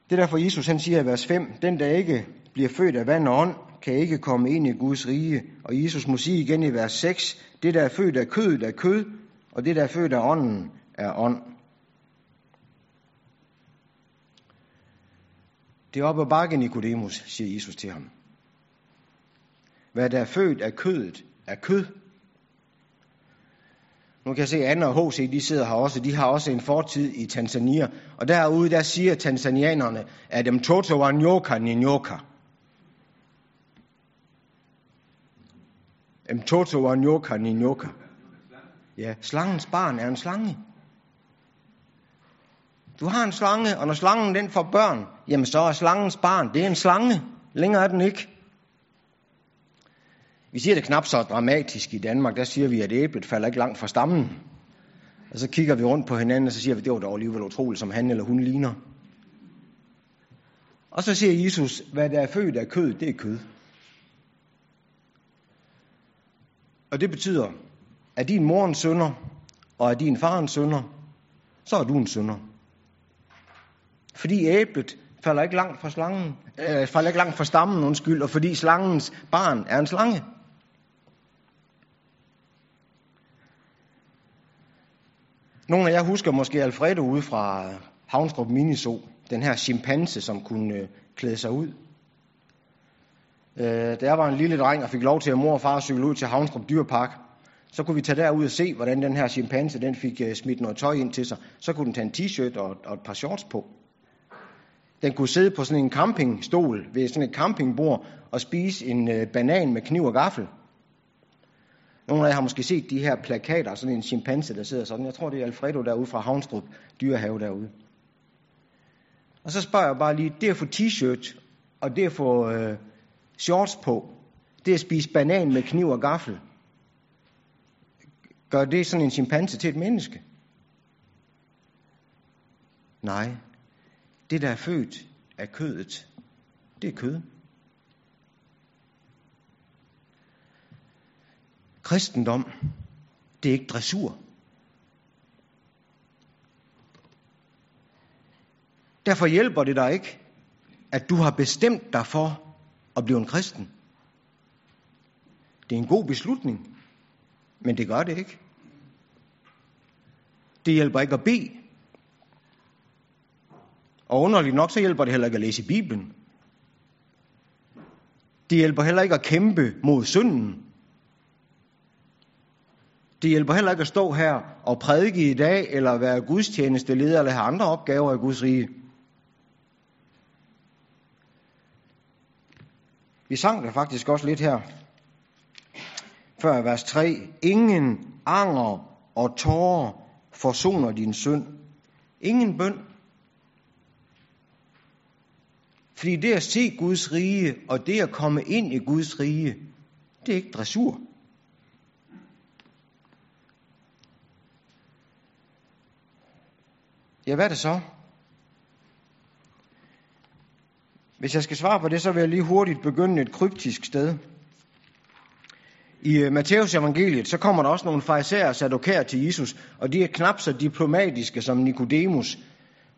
Det 0.09 0.15
er 0.15 0.19
derfor 0.19 0.37
Jesus 0.37 0.67
han 0.67 0.79
siger 0.79 1.01
i 1.01 1.05
vers 1.05 1.25
5, 1.25 1.53
den 1.61 1.79
der 1.79 1.87
ikke 1.87 2.27
bliver 2.53 2.69
født 2.69 2.95
af 2.95 3.07
vand 3.07 3.27
og 3.27 3.37
ånd, 3.37 3.55
kan 3.81 3.93
ikke 3.93 4.17
komme 4.17 4.51
ind 4.51 4.67
i 4.67 4.71
Guds 4.71 5.07
rige. 5.07 5.43
Og 5.63 5.83
Jesus 5.83 6.07
må 6.07 6.17
sige 6.17 6.37
igen 6.37 6.63
i 6.63 6.73
vers 6.73 6.91
6, 6.91 7.45
det 7.63 7.73
der 7.73 7.81
er 7.81 7.89
født 7.89 8.17
af 8.17 8.27
kødet 8.27 8.63
er 8.63 8.71
kød, 8.71 9.05
og 9.51 9.65
det 9.65 9.75
der 9.75 9.83
er 9.83 9.87
født 9.87 10.13
af 10.13 10.29
ånden 10.29 10.71
er 10.93 11.19
ånd. 11.19 11.41
Det 15.93 15.99
er 15.99 16.03
op 16.03 16.19
ad 16.19 16.25
bakke, 16.25 16.57
Nikodemus, 16.57 17.23
siger 17.27 17.53
Jesus 17.53 17.75
til 17.75 17.91
ham. 17.91 18.09
Hvad 19.93 20.09
der 20.09 20.19
er 20.19 20.25
født 20.25 20.61
af 20.61 20.75
kødet 20.75 21.25
er 21.47 21.55
kød. 21.55 21.85
Nu 24.25 24.33
kan 24.33 24.39
jeg 24.39 24.47
se, 24.47 24.57
at 24.57 24.71
Anna 24.71 24.85
og 24.85 25.09
H.C. 25.09 25.31
de 25.31 25.41
sidder 25.41 25.65
her 25.65 25.73
også. 25.73 25.99
De 25.99 26.15
har 26.15 26.25
også 26.25 26.51
en 26.51 26.61
fortid 26.61 27.11
i 27.15 27.25
Tanzania. 27.25 27.87
Og 28.17 28.27
derude, 28.27 28.69
der 28.69 28.81
siger 28.81 29.15
tanzanianerne, 29.15 30.05
at 30.29 30.45
dem 30.45 30.59
toto 30.59 31.01
wa 31.01 31.11
nyoka 31.11 31.57
ni 31.57 31.75
nyoka. 31.75 32.15
Toto 36.37 36.79
var 36.83 36.95
nyoka 36.95 37.37
ninyoka. 37.37 37.87
Ja, 38.97 39.13
slangens 39.21 39.65
barn 39.65 39.99
er 39.99 40.07
en 40.07 40.17
slange. 40.17 40.57
Du 42.99 43.05
har 43.05 43.23
en 43.23 43.31
slange, 43.31 43.77
og 43.77 43.87
når 43.87 43.93
slangen 43.93 44.35
den 44.35 44.49
får 44.49 44.69
børn, 44.71 45.05
jamen 45.27 45.45
så 45.45 45.59
er 45.59 45.71
slangens 45.71 46.17
barn, 46.17 46.53
det 46.53 46.63
er 46.63 46.67
en 46.67 46.75
slange. 46.75 47.21
Længere 47.53 47.83
er 47.83 47.87
den 47.87 48.01
ikke. 48.01 48.27
Vi 50.51 50.59
siger 50.59 50.75
det 50.75 50.83
knap 50.83 51.05
så 51.05 51.21
dramatisk 51.21 51.93
i 51.93 51.97
Danmark. 51.97 52.35
Der 52.35 52.43
siger 52.43 52.67
vi, 52.67 52.81
at 52.81 52.91
æblet 52.91 53.25
falder 53.25 53.47
ikke 53.47 53.59
langt 53.59 53.77
fra 53.77 53.87
stammen. 53.87 54.29
Og 55.31 55.39
så 55.39 55.49
kigger 55.49 55.75
vi 55.75 55.83
rundt 55.83 56.07
på 56.07 56.17
hinanden, 56.17 56.47
og 56.47 56.53
så 56.53 56.61
siger 56.61 56.75
vi, 56.75 56.81
det 56.81 56.93
var 56.93 56.99
dog 56.99 57.13
alligevel 57.13 57.41
utroligt, 57.41 57.79
som 57.79 57.91
han 57.91 58.11
eller 58.11 58.23
hun 58.23 58.39
ligner. 58.39 58.73
Og 60.91 61.03
så 61.03 61.15
siger 61.15 61.43
Jesus, 61.43 61.81
hvad 61.93 62.09
der 62.09 62.19
er 62.19 62.27
født 62.27 62.57
af 62.57 62.69
kød, 62.69 62.93
det 62.93 63.09
er 63.09 63.13
kød. 63.13 63.39
Og 66.91 67.01
det 67.01 67.09
betyder, 67.11 67.51
at 68.15 68.27
din 68.27 68.43
mor 68.43 68.65
en 68.65 68.75
sønder, 68.75 69.11
og 69.77 69.91
at 69.91 69.99
din 69.99 70.17
far 70.17 70.39
en 70.39 70.47
sønder, 70.47 70.81
så 71.65 71.75
er 71.75 71.83
du 71.83 71.97
en 71.97 72.07
sønder. 72.07 72.35
Fordi 74.15 74.45
æblet 74.45 74.97
falder 75.23 75.43
ikke 75.43 75.55
langt 75.55 75.81
fra 75.81 75.89
slangen, 75.89 76.37
øh, 76.57 76.87
falder 76.87 77.09
ikke 77.09 77.17
langt 77.17 77.35
fra 77.35 77.43
stammen, 77.43 77.83
undskyld, 77.83 78.21
og 78.21 78.29
fordi 78.29 78.55
slangens 78.55 79.13
barn 79.31 79.65
er 79.67 79.79
en 79.79 79.87
slange. 79.87 80.23
Nogle 85.69 85.89
af 85.89 85.93
jer 85.93 86.03
husker 86.03 86.31
måske 86.31 86.63
Alfredo 86.63 87.01
ude 87.01 87.21
fra 87.21 87.69
Havnstrup 88.05 88.47
Miniso, 88.47 89.07
den 89.29 89.43
her 89.43 89.55
chimpanse, 89.55 90.21
som 90.21 90.41
kunne 90.41 90.73
øh, 90.73 90.87
klæde 91.15 91.37
sig 91.37 91.51
ud. 91.51 91.73
Øh, 93.57 93.65
da 93.65 94.05
jeg 94.05 94.17
var 94.17 94.29
en 94.29 94.37
lille 94.37 94.57
dreng 94.57 94.83
og 94.83 94.89
fik 94.89 95.03
lov 95.03 95.21
til 95.21 95.31
at 95.31 95.37
mor 95.37 95.53
og 95.53 95.61
far 95.61 95.79
cykle 95.79 96.05
ud 96.05 96.15
til 96.15 96.27
Havnstrup 96.27 96.69
Dyrepark, 96.69 97.11
så 97.71 97.83
kunne 97.83 97.95
vi 97.95 98.01
tage 98.01 98.21
derud 98.21 98.45
og 98.45 98.51
se, 98.51 98.73
hvordan 98.73 99.01
den 99.01 99.15
her 99.15 99.27
chimpanse 99.27 99.81
den 99.81 99.95
fik 99.95 100.21
øh, 100.21 100.35
smidt 100.35 100.61
noget 100.61 100.77
tøj 100.77 100.93
ind 100.93 101.13
til 101.13 101.25
sig. 101.25 101.37
Så 101.59 101.73
kunne 101.73 101.85
den 101.85 101.93
tage 101.93 102.05
en 102.05 102.13
t-shirt 102.17 102.59
og, 102.59 102.77
og 102.85 102.93
et 102.93 102.99
par 102.99 103.13
shorts 103.13 103.43
på. 103.43 103.67
Den 105.01 105.13
kunne 105.13 105.27
sidde 105.27 105.51
på 105.51 105.63
sådan 105.63 105.83
en 105.83 105.91
campingstol 105.91 106.87
ved 106.93 107.07
sådan 107.07 107.29
et 107.29 107.35
campingbord 107.35 108.05
og 108.31 108.41
spise 108.41 108.85
en 108.85 109.07
øh, 109.07 109.27
banan 109.27 109.73
med 109.73 109.81
kniv 109.81 110.03
og 110.03 110.13
gaffel. 110.13 110.47
Nogle 112.07 112.23
af 112.23 112.27
jer 112.27 112.33
har 112.33 112.41
måske 112.41 112.63
set 112.63 112.89
de 112.89 112.99
her 112.99 113.15
plakater, 113.15 113.75
sådan 113.75 113.95
en 113.95 114.03
chimpanse, 114.03 114.55
der 114.55 114.63
sidder 114.63 114.83
sådan. 114.83 115.05
Jeg 115.05 115.13
tror, 115.13 115.29
det 115.29 115.41
er 115.41 115.45
Alfredo 115.45 115.81
derude 115.81 116.05
fra 116.05 116.19
Havnstrup 116.19 116.63
dyrehave 117.01 117.39
derude. 117.39 117.69
Og 119.43 119.51
så 119.51 119.61
spørger 119.61 119.87
jeg 119.87 119.97
bare 119.97 120.15
lige, 120.15 120.33
det 120.41 120.49
at 120.49 120.57
få 120.57 120.65
t-shirt, 120.65 121.39
og 121.81 121.95
det 121.95 122.05
at 122.05 122.11
få 122.11 122.51
øh, 122.51 122.77
shorts 123.39 123.75
på, 123.75 124.13
det 124.65 124.73
at 124.73 124.79
spise 124.79 125.09
banan 125.09 125.53
med 125.53 125.63
kniv 125.63 125.87
og 125.87 126.01
gaffel, 126.01 126.39
gør 128.49 128.65
det 128.65 128.87
sådan 128.87 129.05
en 129.05 129.11
chimpanse 129.11 129.57
til 129.57 129.69
et 129.69 129.75
menneske? 129.75 130.21
Nej, 133.01 133.35
det 134.29 134.41
der 134.41 134.49
er 134.49 134.55
født 134.55 135.05
af 135.37 135.51
kødet, 135.51 136.07
det 136.81 136.87
er 136.87 136.95
kød. 136.95 137.21
Kristendom, 141.83 142.51
det 143.43 143.49
er 143.49 143.53
ikke 143.53 143.67
dressur. 143.67 144.17
Derfor 149.05 149.25
hjælper 149.25 149.63
det 149.63 149.75
dig 149.75 149.93
ikke, 149.93 150.19
at 150.91 151.09
du 151.09 151.15
har 151.15 151.31
bestemt 151.31 151.93
dig 151.93 152.05
for 152.05 152.48
at 152.99 153.05
blive 153.05 153.19
en 153.19 153.25
kristen. 153.25 153.69
Det 155.69 155.75
er 155.75 155.79
en 155.79 155.87
god 155.87 156.05
beslutning, 156.05 156.77
men 157.59 157.77
det 157.77 157.87
gør 157.87 158.03
det 158.03 158.17
ikke. 158.17 158.37
Det 160.65 160.73
hjælper 160.73 160.99
ikke 160.99 161.13
at 161.13 161.23
bede. 161.23 161.51
Og 164.07 164.21
underligt 164.21 164.55
nok, 164.55 164.71
så 164.71 164.79
hjælper 164.79 165.05
det 165.05 165.11
heller 165.11 165.27
ikke 165.27 165.35
at 165.35 165.41
læse 165.41 165.63
Bibelen. 165.63 166.13
Det 168.49 168.57
hjælper 168.57 168.83
heller 168.83 169.01
ikke 169.01 169.15
at 169.15 169.21
kæmpe 169.21 169.75
mod 169.83 170.05
synden. 170.05 170.63
Det 173.21 173.29
hjælper 173.29 173.53
heller 173.53 173.71
ikke 173.71 173.81
at 173.81 173.87
stå 173.87 174.11
her 174.11 174.41
og 174.63 174.79
prædike 174.79 175.31
i 175.31 175.33
dag, 175.33 175.67
eller 175.69 175.97
være 175.97 176.21
gudstjenesteleder, 176.21 177.19
eller 177.19 177.31
have 177.31 177.43
andre 177.43 177.65
opgaver 177.65 178.13
i 178.13 178.17
Guds 178.17 178.43
rige. 178.43 178.69
Vi 183.29 183.35
sang 183.35 183.63
det 183.63 183.73
faktisk 183.73 184.09
også 184.09 184.25
lidt 184.25 184.39
her, 184.39 184.61
før 186.41 186.61
vers 186.61 186.83
3. 186.83 187.27
Ingen 187.41 188.13
anger 188.25 188.97
og 189.15 189.37
tårer 189.37 189.91
forsoner 190.31 190.91
din 190.91 191.13
synd. 191.13 191.45
Ingen 192.21 192.57
bøn. 192.57 192.79
Fordi 195.93 196.15
det 196.15 196.33
at 196.33 196.43
se 196.43 196.77
Guds 196.77 197.11
rige, 197.11 197.55
og 197.69 197.87
det 197.87 198.01
at 198.01 198.11
komme 198.11 198.43
ind 198.43 198.73
i 198.73 198.77
Guds 198.77 199.19
rige, 199.19 199.55
det 200.25 200.31
er 200.31 200.35
ikke 200.35 200.51
dressur. 200.51 201.01
Ja, 207.27 207.35
hvad 207.35 207.45
er 207.45 207.49
det 207.49 207.57
så? 207.57 207.81
Hvis 211.19 211.35
jeg 211.35 211.43
skal 211.43 211.57
svare 211.57 211.79
på 211.79 211.89
det, 211.89 212.01
så 212.01 212.11
vil 212.11 212.19
jeg 212.19 212.29
lige 212.29 212.41
hurtigt 212.41 212.81
begynde 212.81 213.21
et 213.21 213.31
kryptisk 213.31 213.85
sted. 213.85 214.15
I 216.01 216.17
øh, 216.17 216.31
Matteus 216.33 216.75
evangeliet, 216.75 217.27
så 217.27 217.37
kommer 217.37 217.63
der 217.63 217.69
også 217.69 217.85
nogle 217.85 218.01
farisæer 218.01 218.47
og 218.47 218.55
sadokærer 218.55 219.03
til 219.03 219.25
Jesus, 219.25 219.55
og 219.79 219.93
de 219.93 220.03
er 220.03 220.07
knap 220.07 220.39
så 220.39 220.51
diplomatiske 220.51 221.41
som 221.41 221.57
Nikodemus. 221.57 222.37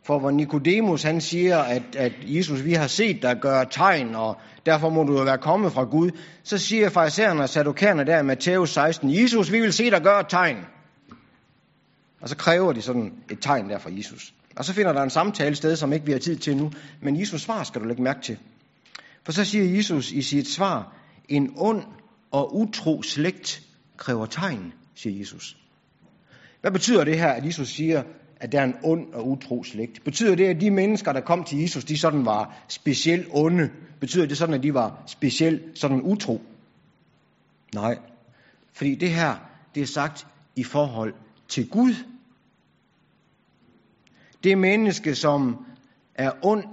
For 0.04 0.20
hvor 0.20 0.32
Nikodemus 0.32 1.04
han 1.04 1.22
siger, 1.22 1.58
at, 1.58 1.96
at 1.98 2.14
Jesus, 2.24 2.66
vi 2.66 2.74
har 2.74 2.88
set 2.88 3.22
dig 3.22 3.38
gøre 3.42 3.66
tegn, 3.72 4.16
og 4.16 4.38
derfor 4.66 4.90
må 4.90 5.04
du 5.04 5.18
jo 5.18 5.24
være 5.24 5.38
kommet 5.38 5.72
fra 5.72 5.84
Gud, 5.84 6.12
så 6.44 6.58
siger 6.58 6.90
farisæerne 6.90 7.44
og 7.44 7.50
sadokærerne 7.50 8.06
der 8.06 8.20
i 8.20 8.24
Matteus 8.24 8.74
16, 8.74 9.16
Jesus, 9.16 9.52
vi 9.52 9.60
vil 9.60 9.74
se 9.74 9.92
dig 9.92 10.02
gøre 10.02 10.24
tegn. 10.30 10.58
Og 12.22 12.30
så 12.30 12.38
kræver 12.38 12.74
de 12.74 12.82
sådan 12.82 13.14
et 13.32 13.40
tegn 13.42 13.70
der 13.70 13.80
fra 13.80 13.90
Jesus. 13.94 14.34
Og 14.56 14.66
så 14.66 14.74
finder 14.74 14.94
der 14.94 15.04
en 15.04 15.10
samtale 15.10 15.56
sted, 15.56 15.76
som 15.76 15.94
ikke 15.94 16.06
vi 16.06 16.12
har 16.12 16.20
tid 16.20 16.36
til 16.36 16.58
nu. 16.58 16.72
Men 17.02 17.20
Jesus 17.20 17.42
svar 17.42 17.64
skal 17.64 17.82
du 17.82 17.88
lægge 17.88 18.04
mærke 18.04 18.22
til. 18.22 18.38
For 19.24 19.32
så 19.32 19.46
siger 19.46 19.76
Jesus 19.76 20.12
i 20.12 20.22
sit 20.22 20.48
svar, 20.48 20.96
en 21.30 21.54
ond 21.56 21.84
og 22.32 22.56
utro 22.56 23.02
slægt 23.02 23.62
kræver 23.98 24.26
tegn, 24.26 24.74
siger 24.96 25.20
Jesus. 25.20 25.58
Hvad 26.62 26.72
betyder 26.72 27.04
det 27.04 27.18
her, 27.18 27.28
at 27.28 27.46
Jesus 27.46 27.70
siger, 27.70 28.04
at 28.38 28.52
der 28.52 28.60
er 28.60 28.64
en 28.64 28.76
ond 28.84 29.14
og 29.14 29.28
utro 29.28 29.64
slægt? 29.64 30.04
Betyder 30.04 30.36
det, 30.36 30.46
at 30.46 30.62
de 30.62 30.72
mennesker, 30.72 31.14
der 31.14 31.22
kom 31.22 31.44
til 31.44 31.60
Jesus, 31.60 31.84
de 31.84 31.98
sådan 31.98 32.26
var 32.26 32.64
specielt 32.68 33.28
onde? 33.32 33.70
Betyder 34.00 34.26
det 34.26 34.38
sådan, 34.38 34.56
at 34.56 34.64
de 34.64 34.74
var 34.74 35.04
specielt 35.08 35.80
sådan 35.80 36.02
utro? 36.02 36.42
Nej, 37.76 37.98
fordi 38.74 38.96
det 38.96 39.10
her, 39.10 39.36
det 39.76 39.84
er 39.84 39.88
sagt 39.88 40.28
i 40.56 40.64
forhold 40.64 41.14
til 41.48 41.70
Gud. 41.70 41.94
Det 44.44 44.58
menneske, 44.58 45.16
som 45.16 45.66
er 46.16 46.32
ond 46.42 46.64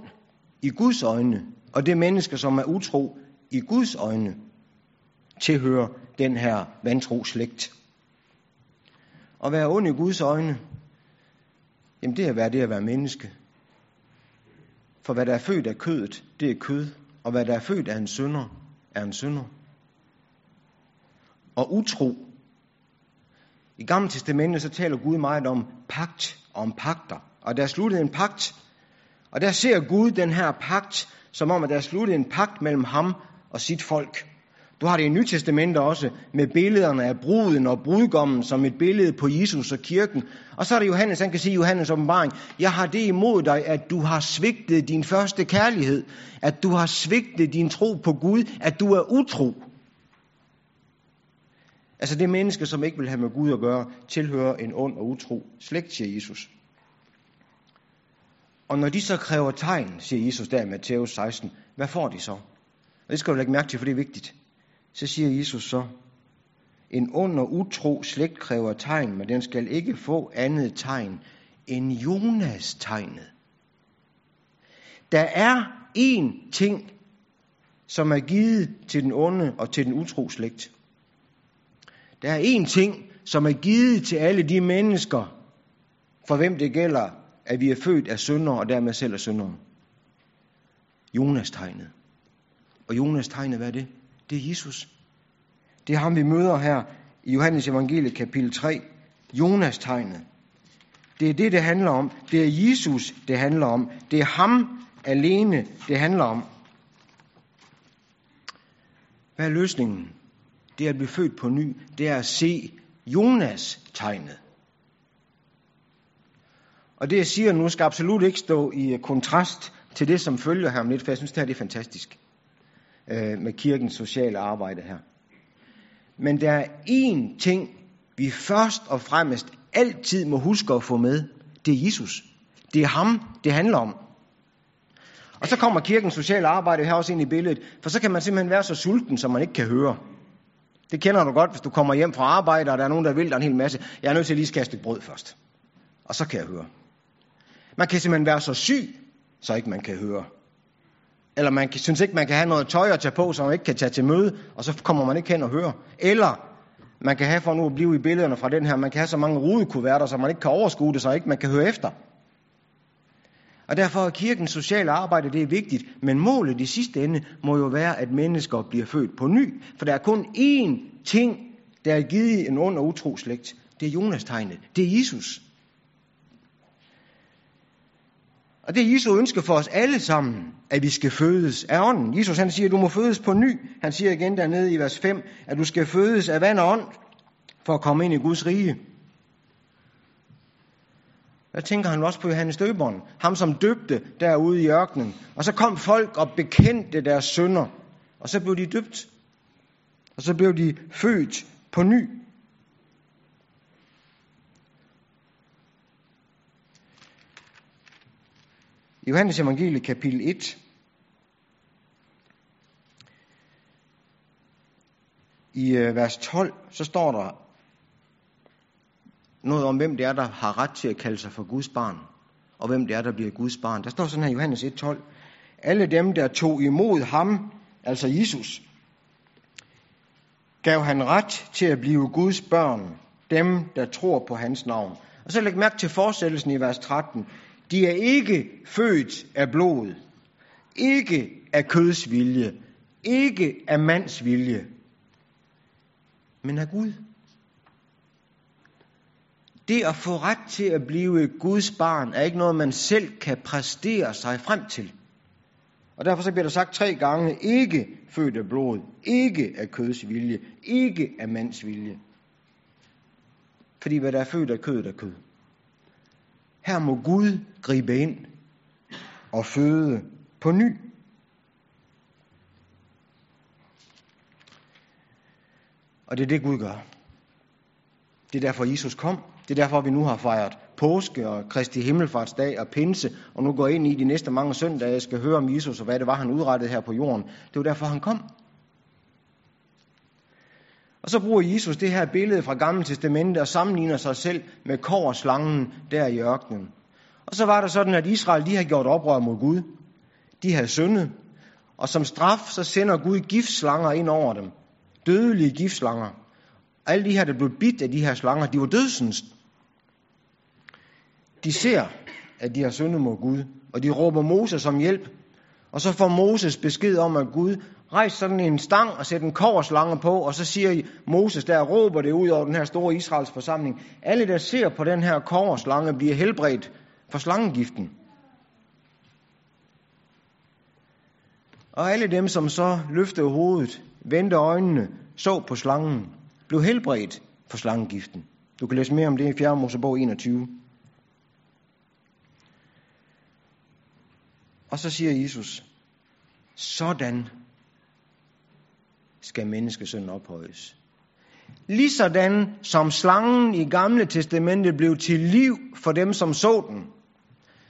i 0.61 0.69
Guds 0.69 1.03
øjne, 1.03 1.45
og 1.73 1.85
det 1.85 1.97
menneske, 1.97 2.37
som 2.37 2.57
er 2.57 2.63
utro 2.63 3.19
i 3.51 3.59
Guds 3.59 3.95
øjne, 3.95 4.35
tilhører 5.41 5.87
den 6.17 6.37
her 6.37 6.65
vantro 6.83 7.23
slægt. 7.23 7.73
At 9.45 9.51
være 9.51 9.67
ond 9.67 9.87
i 9.87 9.91
Guds 9.91 10.21
øjne, 10.21 10.59
jamen 12.01 12.17
det 12.17 12.25
er 12.25 12.29
at 12.29 12.35
være 12.35 12.49
det 12.49 12.61
at 12.61 12.69
være 12.69 12.81
menneske. 12.81 13.31
For 15.01 15.13
hvad 15.13 15.25
der 15.25 15.33
er 15.33 15.39
født 15.39 15.67
af 15.67 15.77
kødet, 15.77 16.23
det 16.39 16.51
er 16.51 16.55
kød. 16.59 16.87
Og 17.23 17.31
hvad 17.31 17.45
der 17.45 17.55
er 17.55 17.59
født 17.59 17.87
af 17.87 17.97
en 17.97 18.07
synder, 18.07 18.45
er 18.95 19.03
en 19.03 19.13
synder. 19.13 19.43
Og 21.55 21.73
utro. 21.73 22.15
I 23.77 23.85
Gamle 23.85 24.09
Testamentet 24.09 24.61
så 24.61 24.69
taler 24.69 24.97
Gud 24.97 25.17
meget 25.17 25.47
om 25.47 25.67
pagt 25.89 26.39
og 26.53 26.61
om 26.61 26.73
pagter. 26.77 27.28
Og 27.49 27.57
der 27.57 27.63
er 27.63 27.67
sluttet 27.67 28.01
en 28.01 28.09
pagt. 28.09 28.55
Og 29.31 29.41
der 29.41 29.51
ser 29.51 29.79
Gud 29.79 30.11
den 30.11 30.29
her 30.29 30.51
pagt, 30.51 31.07
som 31.31 31.51
om 31.51 31.63
at 31.63 31.69
der 31.69 31.75
er 31.75 31.81
sluttet 31.81 32.15
en 32.15 32.25
pagt 32.25 32.61
mellem 32.61 32.83
ham 32.83 33.13
og 33.49 33.61
sit 33.61 33.83
folk. 33.83 34.25
Du 34.81 34.85
har 34.85 34.97
det 34.97 35.03
i 35.03 35.09
Nytestamentet 35.09 35.83
også 35.83 36.09
med 36.33 36.47
billederne 36.47 37.05
af 37.05 37.19
bruden 37.19 37.67
og 37.67 37.83
brudgommen 37.83 38.43
som 38.43 38.65
et 38.65 38.77
billede 38.79 39.13
på 39.13 39.27
Jesus 39.27 39.71
og 39.71 39.79
kirken. 39.79 40.23
Og 40.57 40.65
så 40.65 40.75
er 40.75 40.79
det 40.79 40.87
Johannes, 40.87 41.19
han 41.19 41.31
kan 41.31 41.39
sige 41.39 41.51
i 41.51 41.55
Johannes 41.55 41.89
åbenbaring, 41.89 42.33
jeg 42.59 42.71
har 42.71 42.85
det 42.85 43.01
imod 43.01 43.43
dig, 43.43 43.65
at 43.65 43.89
du 43.89 43.99
har 43.99 44.19
svigtet 44.19 44.87
din 44.87 45.03
første 45.03 45.45
kærlighed, 45.45 46.03
at 46.41 46.63
du 46.63 46.69
har 46.69 46.85
svigtet 46.85 47.53
din 47.53 47.69
tro 47.69 47.93
på 47.93 48.13
Gud, 48.13 48.43
at 48.61 48.79
du 48.79 48.93
er 48.93 49.11
utro. 49.11 49.63
Altså 51.99 52.15
det 52.15 52.29
menneske, 52.29 52.65
som 52.65 52.83
ikke 52.83 52.97
vil 52.97 53.09
have 53.09 53.21
med 53.21 53.29
Gud 53.29 53.53
at 53.53 53.59
gøre, 53.59 53.85
tilhører 54.07 54.55
en 54.55 54.71
ond 54.75 54.97
og 54.97 55.09
utro 55.09 55.47
slægt, 55.59 55.93
siger 55.93 56.13
Jesus. 56.13 56.49
Og 58.69 58.79
når 58.79 58.89
de 58.89 59.01
så 59.01 59.17
kræver 59.17 59.51
tegn, 59.51 59.99
siger 59.99 60.25
Jesus 60.25 60.47
der 60.47 60.61
i 60.61 60.65
Matthæus 60.65 61.13
16, 61.13 61.51
hvad 61.75 61.87
får 61.87 62.07
de 62.07 62.19
så? 62.19 62.31
Og 62.31 63.09
det 63.09 63.19
skal 63.19 63.33
du 63.33 63.37
lægge 63.37 63.51
mærke 63.51 63.67
til, 63.67 63.79
for 63.79 63.85
det 63.85 63.91
er 63.91 63.95
vigtigt. 63.95 64.35
Så 64.93 65.07
siger 65.07 65.29
Jesus 65.29 65.69
så, 65.69 65.87
en 66.91 67.09
ond 67.13 67.39
og 67.39 67.53
utro 67.53 68.03
slægt 68.03 68.39
kræver 68.39 68.73
tegn, 68.73 69.17
men 69.17 69.29
den 69.29 69.41
skal 69.41 69.67
ikke 69.67 69.97
få 69.97 70.31
andet 70.33 70.73
tegn 70.75 71.19
end 71.67 71.91
Jonas-tegnet. 71.91 73.31
Der 75.11 75.19
er 75.19 75.63
én 75.97 76.51
ting, 76.51 76.91
som 77.87 78.11
er 78.11 78.19
givet 78.19 78.69
til 78.87 79.03
den 79.03 79.11
onde 79.11 79.55
og 79.57 79.71
til 79.71 79.85
den 79.85 79.93
utro 79.93 80.29
slægt. 80.29 80.71
Der 82.21 82.31
er 82.31 82.39
én 82.39 82.65
ting, 82.65 83.05
som 83.25 83.45
er 83.45 83.51
givet 83.51 84.05
til 84.05 84.15
alle 84.15 84.43
de 84.43 84.61
mennesker, 84.61 85.35
for 86.27 86.35
hvem 86.37 86.57
det 86.57 86.73
gælder, 86.73 87.18
at 87.49 87.59
vi 87.59 87.71
er 87.71 87.75
født 87.75 88.07
af 88.07 88.19
syndere 88.19 88.59
og 88.59 88.69
dermed 88.69 88.93
selv 88.93 89.13
er 89.13 89.17
syndere. 89.17 89.55
Jonas-tegnet. 91.13 91.89
Og 92.87 92.97
Jonas-tegnet, 92.97 93.57
hvad 93.57 93.67
er 93.67 93.71
det? 93.71 93.87
Det 94.29 94.37
er 94.37 94.49
Jesus. 94.49 94.87
Det 95.87 95.95
er 95.95 95.99
ham, 95.99 96.15
vi 96.15 96.23
møder 96.23 96.57
her 96.57 96.83
i 97.23 97.33
Johannes 97.33 97.67
Evangeliet 97.67 98.15
kapitel 98.15 98.51
3. 98.51 98.81
Jonas-tegnet. 99.33 100.21
Det 101.19 101.29
er 101.29 101.33
det, 101.33 101.51
det 101.51 101.61
handler 101.63 101.91
om. 101.91 102.11
Det 102.31 102.43
er 102.43 102.69
Jesus, 102.69 103.13
det 103.27 103.39
handler 103.39 103.65
om. 103.65 103.91
Det 104.11 104.19
er 104.19 104.25
ham 104.25 104.85
alene, 105.03 105.67
det 105.87 105.99
handler 105.99 106.23
om. 106.23 106.43
Hvad 109.35 109.45
er 109.45 109.49
løsningen? 109.49 110.09
Det 110.77 110.85
er 110.85 110.89
at 110.89 110.95
blive 110.95 111.07
født 111.07 111.35
på 111.35 111.49
ny. 111.49 111.77
Det 111.97 112.07
er 112.07 112.15
at 112.15 112.25
se 112.25 112.71
Jonas-tegnet. 113.05 114.39
Og 116.99 117.09
det, 117.09 117.17
jeg 117.17 117.27
siger 117.27 117.53
nu, 117.53 117.69
skal 117.69 117.83
absolut 117.83 118.23
ikke 118.23 118.39
stå 118.39 118.71
i 118.71 118.93
øh, 118.93 118.99
kontrast 118.99 119.73
til 119.95 120.07
det, 120.07 120.21
som 120.21 120.37
følger 120.37 120.69
her 120.69 120.79
om 120.79 120.89
lidt, 120.89 121.01
for 121.01 121.11
jeg 121.11 121.17
synes, 121.17 121.31
det 121.31 121.41
her 121.41 121.45
det 121.45 121.53
er 121.53 121.57
fantastisk 121.57 122.19
øh, 123.07 123.39
med 123.39 123.53
kirkens 123.53 123.93
sociale 123.93 124.39
arbejde 124.39 124.81
her. 124.81 124.97
Men 126.17 126.41
der 126.41 126.51
er 126.51 126.65
én 126.89 127.39
ting, 127.39 127.69
vi 128.17 128.29
først 128.29 128.81
og 128.87 129.01
fremmest 129.01 129.47
altid 129.73 130.25
må 130.25 130.37
huske 130.37 130.73
at 130.73 130.83
få 130.83 130.97
med. 130.97 131.23
Det 131.65 131.73
er 131.73 131.85
Jesus. 131.85 132.23
Det 132.73 132.81
er 132.81 132.87
ham, 132.87 133.21
det 133.43 133.53
handler 133.53 133.77
om. 133.77 133.95
Og 135.39 135.47
så 135.47 135.57
kommer 135.57 135.79
kirkens 135.79 136.13
sociale 136.13 136.47
arbejde 136.47 136.85
her 136.85 136.93
også 136.93 137.11
ind 137.11 137.21
i 137.21 137.25
billedet, 137.25 137.61
for 137.81 137.89
så 137.89 138.01
kan 138.01 138.11
man 138.11 138.21
simpelthen 138.21 138.49
være 138.49 138.63
så 138.63 138.75
sulten, 138.75 139.17
som 139.17 139.31
man 139.31 139.41
ikke 139.41 139.53
kan 139.53 139.65
høre. 139.65 139.97
Det 140.91 141.01
kender 141.01 141.23
du 141.23 141.31
godt, 141.31 141.51
hvis 141.51 141.61
du 141.61 141.69
kommer 141.69 141.93
hjem 141.93 142.13
fra 142.13 142.23
arbejde, 142.23 142.71
og 142.71 142.77
der 142.77 142.83
er 142.83 142.87
nogen, 142.87 143.05
der 143.05 143.13
vil 143.13 143.29
dig 143.29 143.35
en 143.35 143.43
hel 143.43 143.55
masse. 143.55 143.83
Jeg 144.03 144.09
er 144.09 144.13
nødt 144.13 144.25
til 144.25 144.33
at 144.33 144.37
lige 144.37 144.53
kaste 144.53 144.77
et 144.77 144.83
brød 144.83 145.01
først. 145.01 145.37
Og 146.05 146.15
så 146.15 146.27
kan 146.27 146.39
jeg 146.39 146.47
høre. 146.47 146.65
Man 147.79 147.87
kan 147.87 147.99
simpelthen 147.99 148.25
være 148.25 148.41
så 148.41 148.53
syg, 148.53 148.95
så 149.41 149.55
ikke 149.55 149.69
man 149.69 149.79
kan 149.79 149.97
høre. 149.97 150.23
Eller 151.37 151.51
man 151.51 151.71
synes 151.71 152.01
ikke, 152.01 152.15
man 152.15 152.27
kan 152.27 152.35
have 152.35 152.49
noget 152.49 152.67
tøj 152.67 152.89
at 152.89 152.99
tage 152.99 153.11
på, 153.11 153.33
så 153.33 153.43
man 153.43 153.53
ikke 153.53 153.65
kan 153.65 153.75
tage 153.75 153.89
til 153.89 154.05
møde, 154.05 154.37
og 154.55 154.63
så 154.63 154.73
kommer 154.83 155.05
man 155.05 155.17
ikke 155.17 155.29
hen 155.29 155.43
og 155.43 155.49
høre. 155.49 155.73
Eller 155.99 156.49
man 156.99 157.17
kan 157.17 157.27
have, 157.27 157.41
for 157.41 157.53
nu 157.53 157.65
at 157.65 157.75
blive 157.75 157.95
i 157.95 157.97
billederne 157.97 158.37
fra 158.37 158.49
den 158.49 158.65
her, 158.65 158.75
man 158.75 158.91
kan 158.91 158.99
have 158.99 159.07
så 159.07 159.17
mange 159.17 159.39
rudekuverter, 159.39 160.05
så 160.05 160.17
man 160.17 160.29
ikke 160.29 160.41
kan 160.41 160.51
overskue 160.51 160.93
det, 160.93 161.01
så 161.01 161.11
ikke 161.11 161.29
man 161.29 161.37
kan 161.37 161.49
høre 161.49 161.67
efter. 161.67 161.89
Og 163.67 163.77
derfor 163.77 163.99
er 164.05 164.09
kirkens 164.09 164.51
sociale 164.51 164.91
arbejde, 164.91 165.29
det 165.29 165.41
er 165.41 165.47
vigtigt, 165.47 165.83
men 166.01 166.19
målet 166.19 166.61
i 166.61 166.65
sidste 166.65 167.03
ende 167.03 167.23
må 167.43 167.57
jo 167.57 167.65
være, 167.65 167.99
at 167.99 168.11
mennesker 168.11 168.61
bliver 168.61 168.85
født 168.85 169.17
på 169.17 169.27
ny. 169.27 169.63
For 169.77 169.85
der 169.85 169.93
er 169.93 169.97
kun 169.97 170.25
én 170.37 171.03
ting, 171.05 171.37
der 171.85 171.93
er 171.93 172.01
givet 172.01 172.47
en 172.47 172.57
ond 172.57 172.77
og 172.77 172.87
utro 172.87 173.17
slægt. 173.17 173.55
Det 173.79 173.87
er 173.87 173.91
Jonas-tegnet. 173.91 174.59
Det 174.75 174.83
er 174.83 174.97
Jesus. 174.99 175.41
Og 178.69 178.75
det 178.75 178.83
er 178.83 178.93
Jesu 178.93 179.17
ønske 179.17 179.41
for 179.41 179.53
os 179.53 179.67
alle 179.67 179.99
sammen, 179.99 180.53
at 180.69 180.83
vi 180.83 180.89
skal 180.89 181.11
fødes 181.11 181.63
af 181.63 181.81
ånden. 181.81 182.17
Jesus 182.17 182.37
han 182.37 182.51
siger, 182.51 182.67
at 182.67 182.71
du 182.71 182.77
må 182.77 182.87
fødes 182.87 183.19
på 183.19 183.33
ny. 183.33 183.59
Han 183.81 183.91
siger 183.91 184.11
igen 184.11 184.37
dernede 184.37 184.73
i 184.73 184.77
vers 184.77 184.99
5, 184.99 185.21
at 185.47 185.57
du 185.57 185.63
skal 185.63 185.85
fødes 185.85 186.29
af 186.29 186.41
vand 186.41 186.59
og 186.59 186.71
ånd, 186.71 186.81
for 187.65 187.73
at 187.73 187.81
komme 187.81 188.05
ind 188.05 188.13
i 188.13 188.17
Guds 188.17 188.45
rige. 188.45 188.77
Der 191.53 191.61
tænker 191.61 191.89
han 191.89 192.03
også 192.03 192.19
på 192.19 192.27
Johannes 192.27 192.57
døberen, 192.57 193.01
ham 193.19 193.35
som 193.35 193.53
døbte 193.53 194.01
derude 194.19 194.63
i 194.63 194.67
ørkenen. 194.67 195.15
Og 195.35 195.43
så 195.43 195.51
kom 195.51 195.77
folk 195.77 196.17
og 196.17 196.31
bekendte 196.35 197.01
deres 197.01 197.25
sønder, 197.25 197.65
og 198.19 198.29
så 198.29 198.39
blev 198.39 198.55
de 198.55 198.65
døbt. 198.65 199.07
Og 200.17 200.23
så 200.23 200.33
blev 200.33 200.57
de 200.57 200.75
født 200.91 201.45
på 201.71 201.83
ny. 201.83 202.09
Johannes 209.09 209.39
evangelie 209.39 209.79
kapitel 209.79 210.21
1, 210.23 210.57
i 215.53 215.71
øh, 215.71 215.95
vers 215.95 216.17
12, 216.17 216.53
så 216.71 216.85
står 216.85 217.11
der 217.11 217.41
noget 219.41 219.65
om, 219.65 219.77
hvem 219.77 219.97
det 219.97 220.05
er, 220.05 220.13
der 220.13 220.27
har 220.27 220.57
ret 220.57 220.71
til 220.71 220.87
at 220.87 220.97
kalde 220.97 221.17
sig 221.17 221.31
for 221.31 221.43
Guds 221.43 221.69
barn, 221.69 221.97
og 222.59 222.67
hvem 222.67 222.87
det 222.87 222.95
er, 222.95 223.01
der 223.01 223.11
bliver 223.11 223.31
Guds 223.31 223.57
barn. 223.57 223.83
Der 223.83 223.89
står 223.89 224.07
sådan 224.07 224.23
her 224.23 224.29
i 224.29 224.33
Johannes 224.33 224.63
1.12. 224.63 224.97
Alle 225.57 225.85
dem, 225.85 226.13
der 226.13 226.27
tog 226.27 226.61
imod 226.61 227.01
ham, 227.01 227.51
altså 227.83 228.07
Jesus, 228.07 228.61
gav 230.61 230.81
han 230.81 231.03
ret 231.03 231.49
til 231.53 231.65
at 231.65 231.79
blive 231.79 232.09
Guds 232.09 232.41
børn, 232.41 232.97
dem, 233.31 233.63
der 233.75 233.85
tror 233.85 234.25
på 234.27 234.35
hans 234.35 234.65
navn. 234.65 234.97
Og 235.25 235.31
så 235.31 235.41
læg 235.41 235.57
mærke 235.57 235.77
til 235.77 235.89
fortsættelsen 235.89 236.51
i 236.51 236.59
vers 236.59 236.79
13. 236.79 237.27
De 237.71 237.87
er 237.87 237.91
ikke 237.91 238.49
født 238.65 239.25
af 239.35 239.51
blod, 239.51 239.93
ikke 240.75 241.29
af 241.53 241.67
køds 241.67 242.11
vilje, 242.11 242.53
ikke 243.03 243.63
af 243.67 243.79
mands 243.79 244.25
vilje, 244.25 244.67
men 246.43 246.57
af 246.57 246.69
Gud. 246.69 246.93
Det 249.67 249.83
at 249.83 249.95
få 249.95 250.17
ret 250.17 250.49
til 250.49 250.63
at 250.63 250.87
blive 250.87 251.27
Guds 251.27 251.71
barn 251.71 252.13
er 252.13 252.21
ikke 252.21 252.37
noget, 252.37 252.55
man 252.55 252.71
selv 252.71 253.17
kan 253.17 253.37
præstere 253.45 254.13
sig 254.13 254.39
frem 254.39 254.59
til. 254.69 254.93
Og 255.97 256.05
derfor 256.05 256.23
så 256.23 256.31
bliver 256.31 256.43
der 256.43 256.49
sagt 256.49 256.73
tre 256.73 256.95
gange, 256.95 257.37
ikke 257.41 257.87
født 258.09 258.37
af 258.37 258.49
blod, 258.49 258.79
ikke 259.03 259.53
af 259.57 259.71
køds 259.71 260.09
vilje, 260.09 260.39
ikke 260.63 261.11
af 261.19 261.27
mands 261.27 261.65
vilje. 261.65 261.99
Fordi 263.81 263.97
hvad 263.97 264.11
der 264.11 264.19
er 264.19 264.25
født 264.25 264.51
af 264.51 264.61
kød, 264.61 264.85
er 264.85 264.91
kød. 264.91 265.13
Her 266.69 266.79
må 266.79 266.95
Gud 267.03 267.39
gribe 267.61 267.97
ind 267.97 268.17
og 269.31 269.45
føde 269.45 270.01
på 270.39 270.51
ny. 270.51 270.77
Og 276.07 276.17
det 276.17 276.23
er 276.23 276.27
det, 276.27 276.43
Gud 276.43 276.57
gør. 276.57 276.83
Det 278.33 278.43
er 278.43 278.47
derfor, 278.47 278.63
Jesus 278.63 278.95
kom. 278.95 279.17
Det 279.47 279.59
er 279.59 279.63
derfor, 279.63 279.81
vi 279.81 279.89
nu 279.89 280.03
har 280.03 280.17
fejret 280.17 280.57
påske 280.77 281.29
og 281.29 281.49
Kristi 281.49 281.81
Himmelfartsdag 281.81 282.59
og 282.59 282.67
pinse, 282.67 283.09
og 283.35 283.43
nu 283.43 283.53
går 283.53 283.67
ind 283.67 283.87
i 283.87 283.95
de 283.95 284.03
næste 284.03 284.31
mange 284.31 284.53
søndage, 284.53 284.91
jeg 284.91 285.01
skal 285.01 285.21
høre 285.21 285.37
om 285.37 285.55
Jesus 285.55 285.79
og 285.79 285.85
hvad 285.85 285.99
det 285.99 286.07
var, 286.07 286.15
han 286.15 286.31
udrettede 286.31 286.71
her 286.71 286.79
på 286.79 286.93
jorden. 286.93 287.23
Det 287.23 287.55
var 287.55 287.63
derfor, 287.63 287.85
han 287.85 287.99
kom. 287.99 288.29
Og 291.03 291.09
så 291.09 291.19
bruger 291.19 291.41
Jesus 291.41 291.77
det 291.77 291.91
her 291.91 292.05
billede 292.05 292.43
fra 292.43 292.53
Gamle 292.53 292.83
Testamente 292.83 293.41
og 293.41 293.47
sammenligner 293.47 293.97
sig 293.97 294.15
selv 294.15 294.43
med 294.65 294.77
korslangen 294.77 295.73
der 295.91 296.07
i 296.07 296.19
ørkenen. 296.19 296.69
Og 297.25 297.35
så 297.35 297.45
var 297.45 297.61
det 297.61 297.71
sådan, 297.71 297.93
at 297.93 298.07
Israel 298.07 298.45
de 298.45 298.51
havde 298.55 298.67
gjort 298.67 298.87
oprør 298.87 299.19
mod 299.19 299.39
Gud. 299.39 299.61
De 300.43 300.53
havde 300.53 300.67
syndet. 300.67 301.11
Og 301.77 301.89
som 301.89 302.05
straf, 302.05 302.39
så 302.49 302.63
sender 302.63 302.97
Gud 302.97 303.19
giftslanger 303.19 303.91
ind 303.91 304.09
over 304.09 304.33
dem. 304.33 304.51
Dødelige 305.05 305.51
giftslanger. 305.51 306.09
Alle 306.85 307.05
de 307.05 307.17
her, 307.17 307.23
der 307.23 307.33
blev 307.33 307.49
bidt 307.59 307.81
af 307.81 307.91
de 307.91 308.05
her 308.05 308.13
slanger, 308.13 308.45
de 308.45 308.59
var 308.59 308.65
dødsens. 308.65 309.23
De 311.43 311.53
ser, 311.53 311.85
at 312.39 312.55
de 312.55 312.61
har 312.61 312.69
syndet 312.69 313.01
mod 313.01 313.17
Gud, 313.17 313.43
og 313.73 313.83
de 313.83 313.89
råber 313.89 314.21
Moses 314.21 314.65
om 314.65 314.77
hjælp. 314.77 315.09
Og 315.71 315.81
så 315.81 315.91
får 315.91 316.07
Moses 316.07 316.57
besked 316.57 316.97
om, 316.97 317.17
at 317.17 317.27
Gud 317.33 317.55
rejser 317.93 318.17
sådan 318.17 318.39
en 318.39 318.59
stang 318.59 318.91
og 318.91 319.05
sætter 319.05 319.27
en 319.27 319.33
korslange 319.33 319.99
på, 319.99 320.19
og 320.19 320.35
så 320.35 320.45
siger 320.45 320.81
Moses, 321.05 321.45
der 321.45 321.61
råber 321.61 322.01
det 322.01 322.11
ud 322.11 322.29
over 322.29 322.45
den 322.45 322.55
her 322.55 322.65
store 322.65 322.95
Israels 322.95 323.31
forsamling. 323.31 323.81
Alle, 324.01 324.27
der 324.27 324.37
ser 324.37 324.69
på 324.69 324.83
den 324.83 325.03
her 325.03 325.19
korslange, 325.19 325.93
bliver 325.93 326.15
helbredt 326.15 326.71
for 327.09 327.17
slangegiften. 327.17 327.91
Og 331.73 331.91
alle 331.91 332.07
dem, 332.07 332.27
som 332.27 332.49
så 332.49 332.79
løftede 332.91 333.29
hovedet, 333.29 333.81
vendte 333.99 334.35
øjnene, 334.35 334.87
så 335.15 335.39
på 335.39 335.55
slangen, 335.55 336.09
blev 336.47 336.63
helbredt 336.63 337.21
for 337.47 337.57
slangegiften. 337.57 338.25
Du 338.59 338.67
kan 338.67 338.77
læse 338.77 338.93
mere 338.93 339.07
om 339.07 339.17
det 339.17 339.35
i 339.35 339.37
4. 339.37 339.55
Mosebog 339.55 339.99
21. 339.99 340.47
Og 344.71 344.79
så 344.79 344.89
siger 344.89 345.11
Jesus, 345.11 345.63
sådan 346.55 347.29
skal 349.29 349.47
menneskesønnen 349.47 350.09
ophøjes. 350.09 350.75
Ligesådan 351.67 352.49
som 352.61 352.91
slangen 352.91 353.55
i 353.55 353.69
gamle 353.69 354.05
testamentet 354.05 354.77
blev 354.77 354.97
til 354.97 355.19
liv 355.19 355.57
for 355.75 355.91
dem, 355.91 356.13
som 356.13 356.33
så 356.33 356.65
den. 356.69 356.83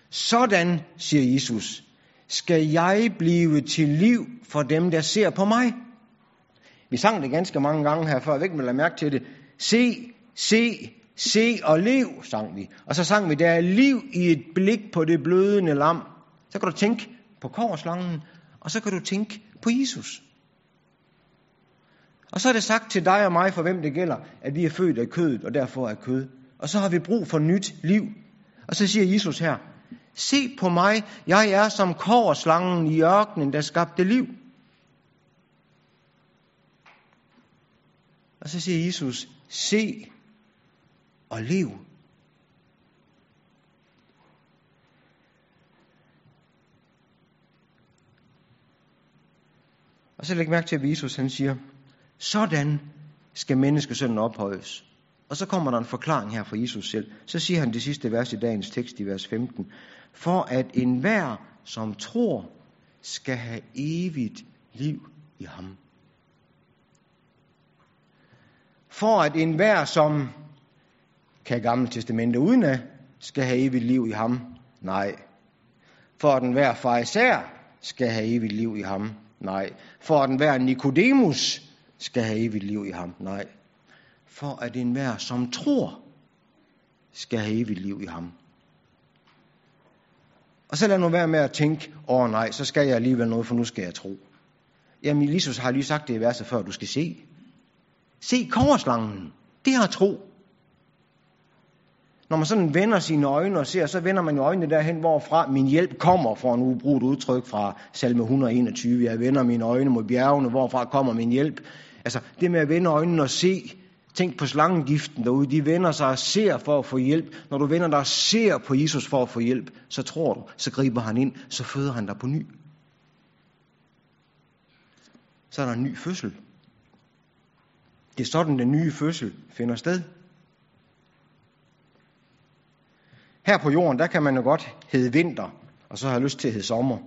Sådan, 0.09 0.79
siger 0.97 1.33
Jesus, 1.33 1.83
skal 2.27 2.67
jeg 2.67 3.15
blive 3.19 3.61
til 3.61 3.87
liv 3.89 4.25
for 4.43 4.63
dem, 4.63 4.91
der 4.91 5.01
ser 5.01 5.29
på 5.29 5.45
mig. 5.45 5.73
Vi 6.89 6.97
sang 6.97 7.23
det 7.23 7.31
ganske 7.31 7.59
mange 7.59 7.83
gange 7.83 8.07
her 8.07 8.19
før, 8.19 8.33
jeg 8.33 8.43
ikke, 8.43 8.55
man 8.55 8.75
mærke 8.75 8.97
til 8.97 9.11
det. 9.11 9.23
Se, 9.57 10.11
se, 10.35 10.91
se 11.15 11.59
og 11.63 11.79
lev, 11.79 12.23
sang 12.23 12.55
vi. 12.55 12.69
Og 12.85 12.95
så 12.95 13.03
sang 13.03 13.29
vi, 13.29 13.35
der 13.35 13.49
er 13.49 13.61
liv 13.61 14.01
i 14.13 14.31
et 14.31 14.43
blik 14.55 14.91
på 14.93 15.05
det 15.05 15.23
blødende 15.23 15.75
lam. 15.75 16.01
Så 16.49 16.59
kan 16.59 16.69
du 16.69 16.75
tænke 16.75 17.09
på 17.41 17.47
korslangen, 17.47 18.21
og 18.59 18.71
så 18.71 18.81
kan 18.81 18.91
du 18.91 18.99
tænke 18.99 19.41
på 19.61 19.69
Jesus. 19.69 20.23
Og 22.31 22.41
så 22.41 22.49
er 22.49 22.53
det 22.53 22.63
sagt 22.63 22.91
til 22.91 23.05
dig 23.05 23.25
og 23.25 23.31
mig, 23.31 23.53
for 23.53 23.61
hvem 23.61 23.81
det 23.81 23.93
gælder, 23.93 24.17
at 24.41 24.55
vi 24.55 24.65
er 24.65 24.69
født 24.69 24.97
af 24.97 25.09
kødet, 25.09 25.43
og 25.43 25.53
derfor 25.53 25.89
er 25.89 25.95
kød. 25.95 26.27
Og 26.59 26.69
så 26.69 26.79
har 26.79 26.89
vi 26.89 26.99
brug 26.99 27.27
for 27.27 27.39
nyt 27.39 27.73
liv. 27.83 28.03
Og 28.67 28.75
så 28.75 28.87
siger 28.87 29.13
Jesus 29.13 29.39
her, 29.39 29.57
se 30.13 30.55
på 30.59 30.69
mig, 30.69 31.03
jeg 31.27 31.49
er 31.51 31.69
som 31.69 31.93
korslangen 31.93 32.87
i 32.87 33.01
ørkenen, 33.01 33.53
der 33.53 33.61
skabte 33.61 34.03
liv. 34.03 34.27
Og 38.41 38.49
så 38.49 38.59
siger 38.59 38.85
Jesus, 38.85 39.27
se 39.49 40.11
og 41.29 41.41
lev. 41.41 41.69
Og 50.17 50.25
så 50.25 50.35
læg 50.35 50.49
mærke 50.49 50.67
til, 50.67 50.75
at 50.75 50.89
Jesus 50.89 51.15
han 51.15 51.29
siger, 51.29 51.55
sådan 52.19 52.79
skal 53.33 53.57
menneskesønnen 53.57 54.17
ophøjes. 54.17 54.85
Og 55.29 55.37
så 55.37 55.45
kommer 55.45 55.71
der 55.71 55.77
en 55.77 55.85
forklaring 55.85 56.31
her 56.31 56.43
fra 56.43 56.57
Jesus 56.57 56.91
selv. 56.91 57.11
Så 57.25 57.39
siger 57.39 57.59
han 57.59 57.73
det 57.73 57.81
sidste 57.81 58.11
vers 58.11 58.33
i 58.33 58.35
dagens 58.35 58.69
tekst 58.69 58.99
i 58.99 59.03
vers 59.03 59.27
15. 59.27 59.71
For 60.13 60.41
at 60.41 60.65
enhver, 60.73 61.35
som 61.63 61.93
tror, 61.93 62.49
skal 63.01 63.35
have 63.35 63.61
evigt 63.75 64.43
liv 64.73 65.09
i 65.39 65.43
ham. 65.43 65.77
For 68.87 69.21
at 69.21 69.35
enhver, 69.35 69.85
som 69.85 70.29
kan 71.45 71.61
gamle 71.61 71.87
testamente 71.87 72.39
uden 72.39 72.63
af, 72.63 72.79
skal 73.19 73.43
have 73.43 73.57
evigt 73.57 73.83
liv 73.83 74.07
i 74.07 74.11
ham. 74.11 74.41
Nej. 74.81 75.15
For 76.17 76.31
at 76.31 76.43
enhver 76.43 76.97
Især 76.97 77.53
skal 77.81 78.07
have 78.07 78.25
evigt 78.25 78.53
liv 78.53 78.77
i 78.77 78.81
ham. 78.81 79.11
Nej. 79.39 79.73
For 79.99 80.19
at 80.19 80.29
enhver 80.29 80.57
Nikodemus 80.57 81.68
skal 81.99 82.23
have 82.23 82.39
evigt 82.39 82.63
liv 82.63 82.85
i 82.87 82.91
ham. 82.91 83.15
Nej. 83.19 83.45
For 84.25 84.59
at 84.61 84.75
enhver, 84.75 85.17
som 85.17 85.51
tror, 85.51 85.99
skal 87.11 87.39
have 87.39 87.53
evigt 87.53 87.79
liv 87.79 87.99
i 88.03 88.05
ham. 88.05 88.31
Og 90.69 90.77
så 90.77 90.87
lad 90.87 90.97
nu 90.97 91.09
være 91.09 91.27
med 91.27 91.39
at 91.39 91.51
tænke, 91.51 91.93
åh 92.07 92.21
oh, 92.21 92.31
nej, 92.31 92.51
så 92.51 92.65
skal 92.65 92.87
jeg 92.87 92.95
alligevel 92.95 93.27
noget, 93.27 93.45
for 93.45 93.55
nu 93.55 93.63
skal 93.63 93.83
jeg 93.83 93.93
tro. 93.93 94.17
Jamen, 95.03 95.33
Jesus 95.33 95.57
har 95.57 95.71
lige 95.71 95.83
sagt 95.83 96.07
det 96.07 96.13
i 96.13 96.19
verset 96.19 96.47
før, 96.47 96.61
du 96.61 96.71
skal 96.71 96.87
se. 96.87 97.17
Se 98.19 98.49
korslangen. 98.51 99.33
Det 99.65 99.73
er 99.73 99.87
tro. 99.87 100.29
Når 102.29 102.37
man 102.37 102.45
sådan 102.45 102.73
vender 102.73 102.99
sine 102.99 103.27
øjne 103.27 103.59
og 103.59 103.67
ser, 103.67 103.85
så 103.85 103.99
vender 103.99 104.21
man 104.21 104.35
jo 104.35 104.43
øjnene 104.43 104.69
derhen, 104.69 104.99
hvorfra 104.99 105.47
min 105.47 105.67
hjælp 105.67 105.97
kommer, 105.97 106.35
for 106.35 106.53
en 106.53 106.61
ubrudt 106.61 107.03
udtryk 107.03 107.45
fra 107.45 107.77
salme 107.93 108.23
121. 108.23 109.03
Jeg 109.03 109.19
vender 109.19 109.43
mine 109.43 109.65
øjne 109.65 109.89
mod 109.89 110.03
bjergene, 110.03 110.49
hvorfra 110.49 110.85
kommer 110.85 111.13
min 111.13 111.29
hjælp. 111.29 111.61
Altså 112.05 112.19
det 112.39 112.51
med 112.51 112.59
at 112.59 112.69
vende 112.69 112.89
øjnene 112.89 113.21
og 113.21 113.29
se, 113.29 113.79
tænk 114.13 114.37
på 114.37 114.45
slangegiften 114.45 115.23
derude, 115.23 115.51
de 115.51 115.65
vender 115.65 115.91
sig 115.91 116.07
og 116.07 116.19
ser 116.19 116.57
for 116.57 116.79
at 116.79 116.85
få 116.85 116.97
hjælp. 116.97 117.35
Når 117.49 117.57
du 117.57 117.65
vender 117.65 117.87
dig 117.87 117.99
og 117.99 118.07
ser 118.07 118.57
på 118.57 118.75
Jesus 118.75 119.07
for 119.07 119.21
at 119.21 119.29
få 119.29 119.39
hjælp, 119.39 119.71
så 119.89 120.03
tror 120.03 120.33
du, 120.33 120.43
så 120.57 120.71
griber 120.71 121.01
han 121.01 121.17
ind, 121.17 121.35
så 121.49 121.63
føder 121.63 121.91
han 121.91 122.05
dig 122.05 122.17
på 122.19 122.27
ny. 122.27 122.45
Så 125.49 125.61
er 125.61 125.65
der 125.65 125.73
en 125.73 125.83
ny 125.83 125.97
fødsel. 125.97 126.33
Det 128.17 128.23
er 128.23 128.29
sådan, 128.29 128.59
den 128.59 128.71
nye 128.71 128.91
fødsel 128.91 129.33
finder 129.49 129.75
sted. 129.75 130.01
Her 133.45 133.57
på 133.57 133.69
jorden, 133.69 133.99
der 133.99 134.07
kan 134.07 134.23
man 134.23 134.35
jo 134.35 134.41
godt 134.41 134.75
hedde 134.87 135.13
vinter, 135.13 135.49
og 135.89 135.97
så 135.97 136.09
har 136.09 136.19
lyst 136.19 136.39
til 136.39 136.47
at 136.47 136.53
hedde 136.53 136.67
sommer. 136.67 136.97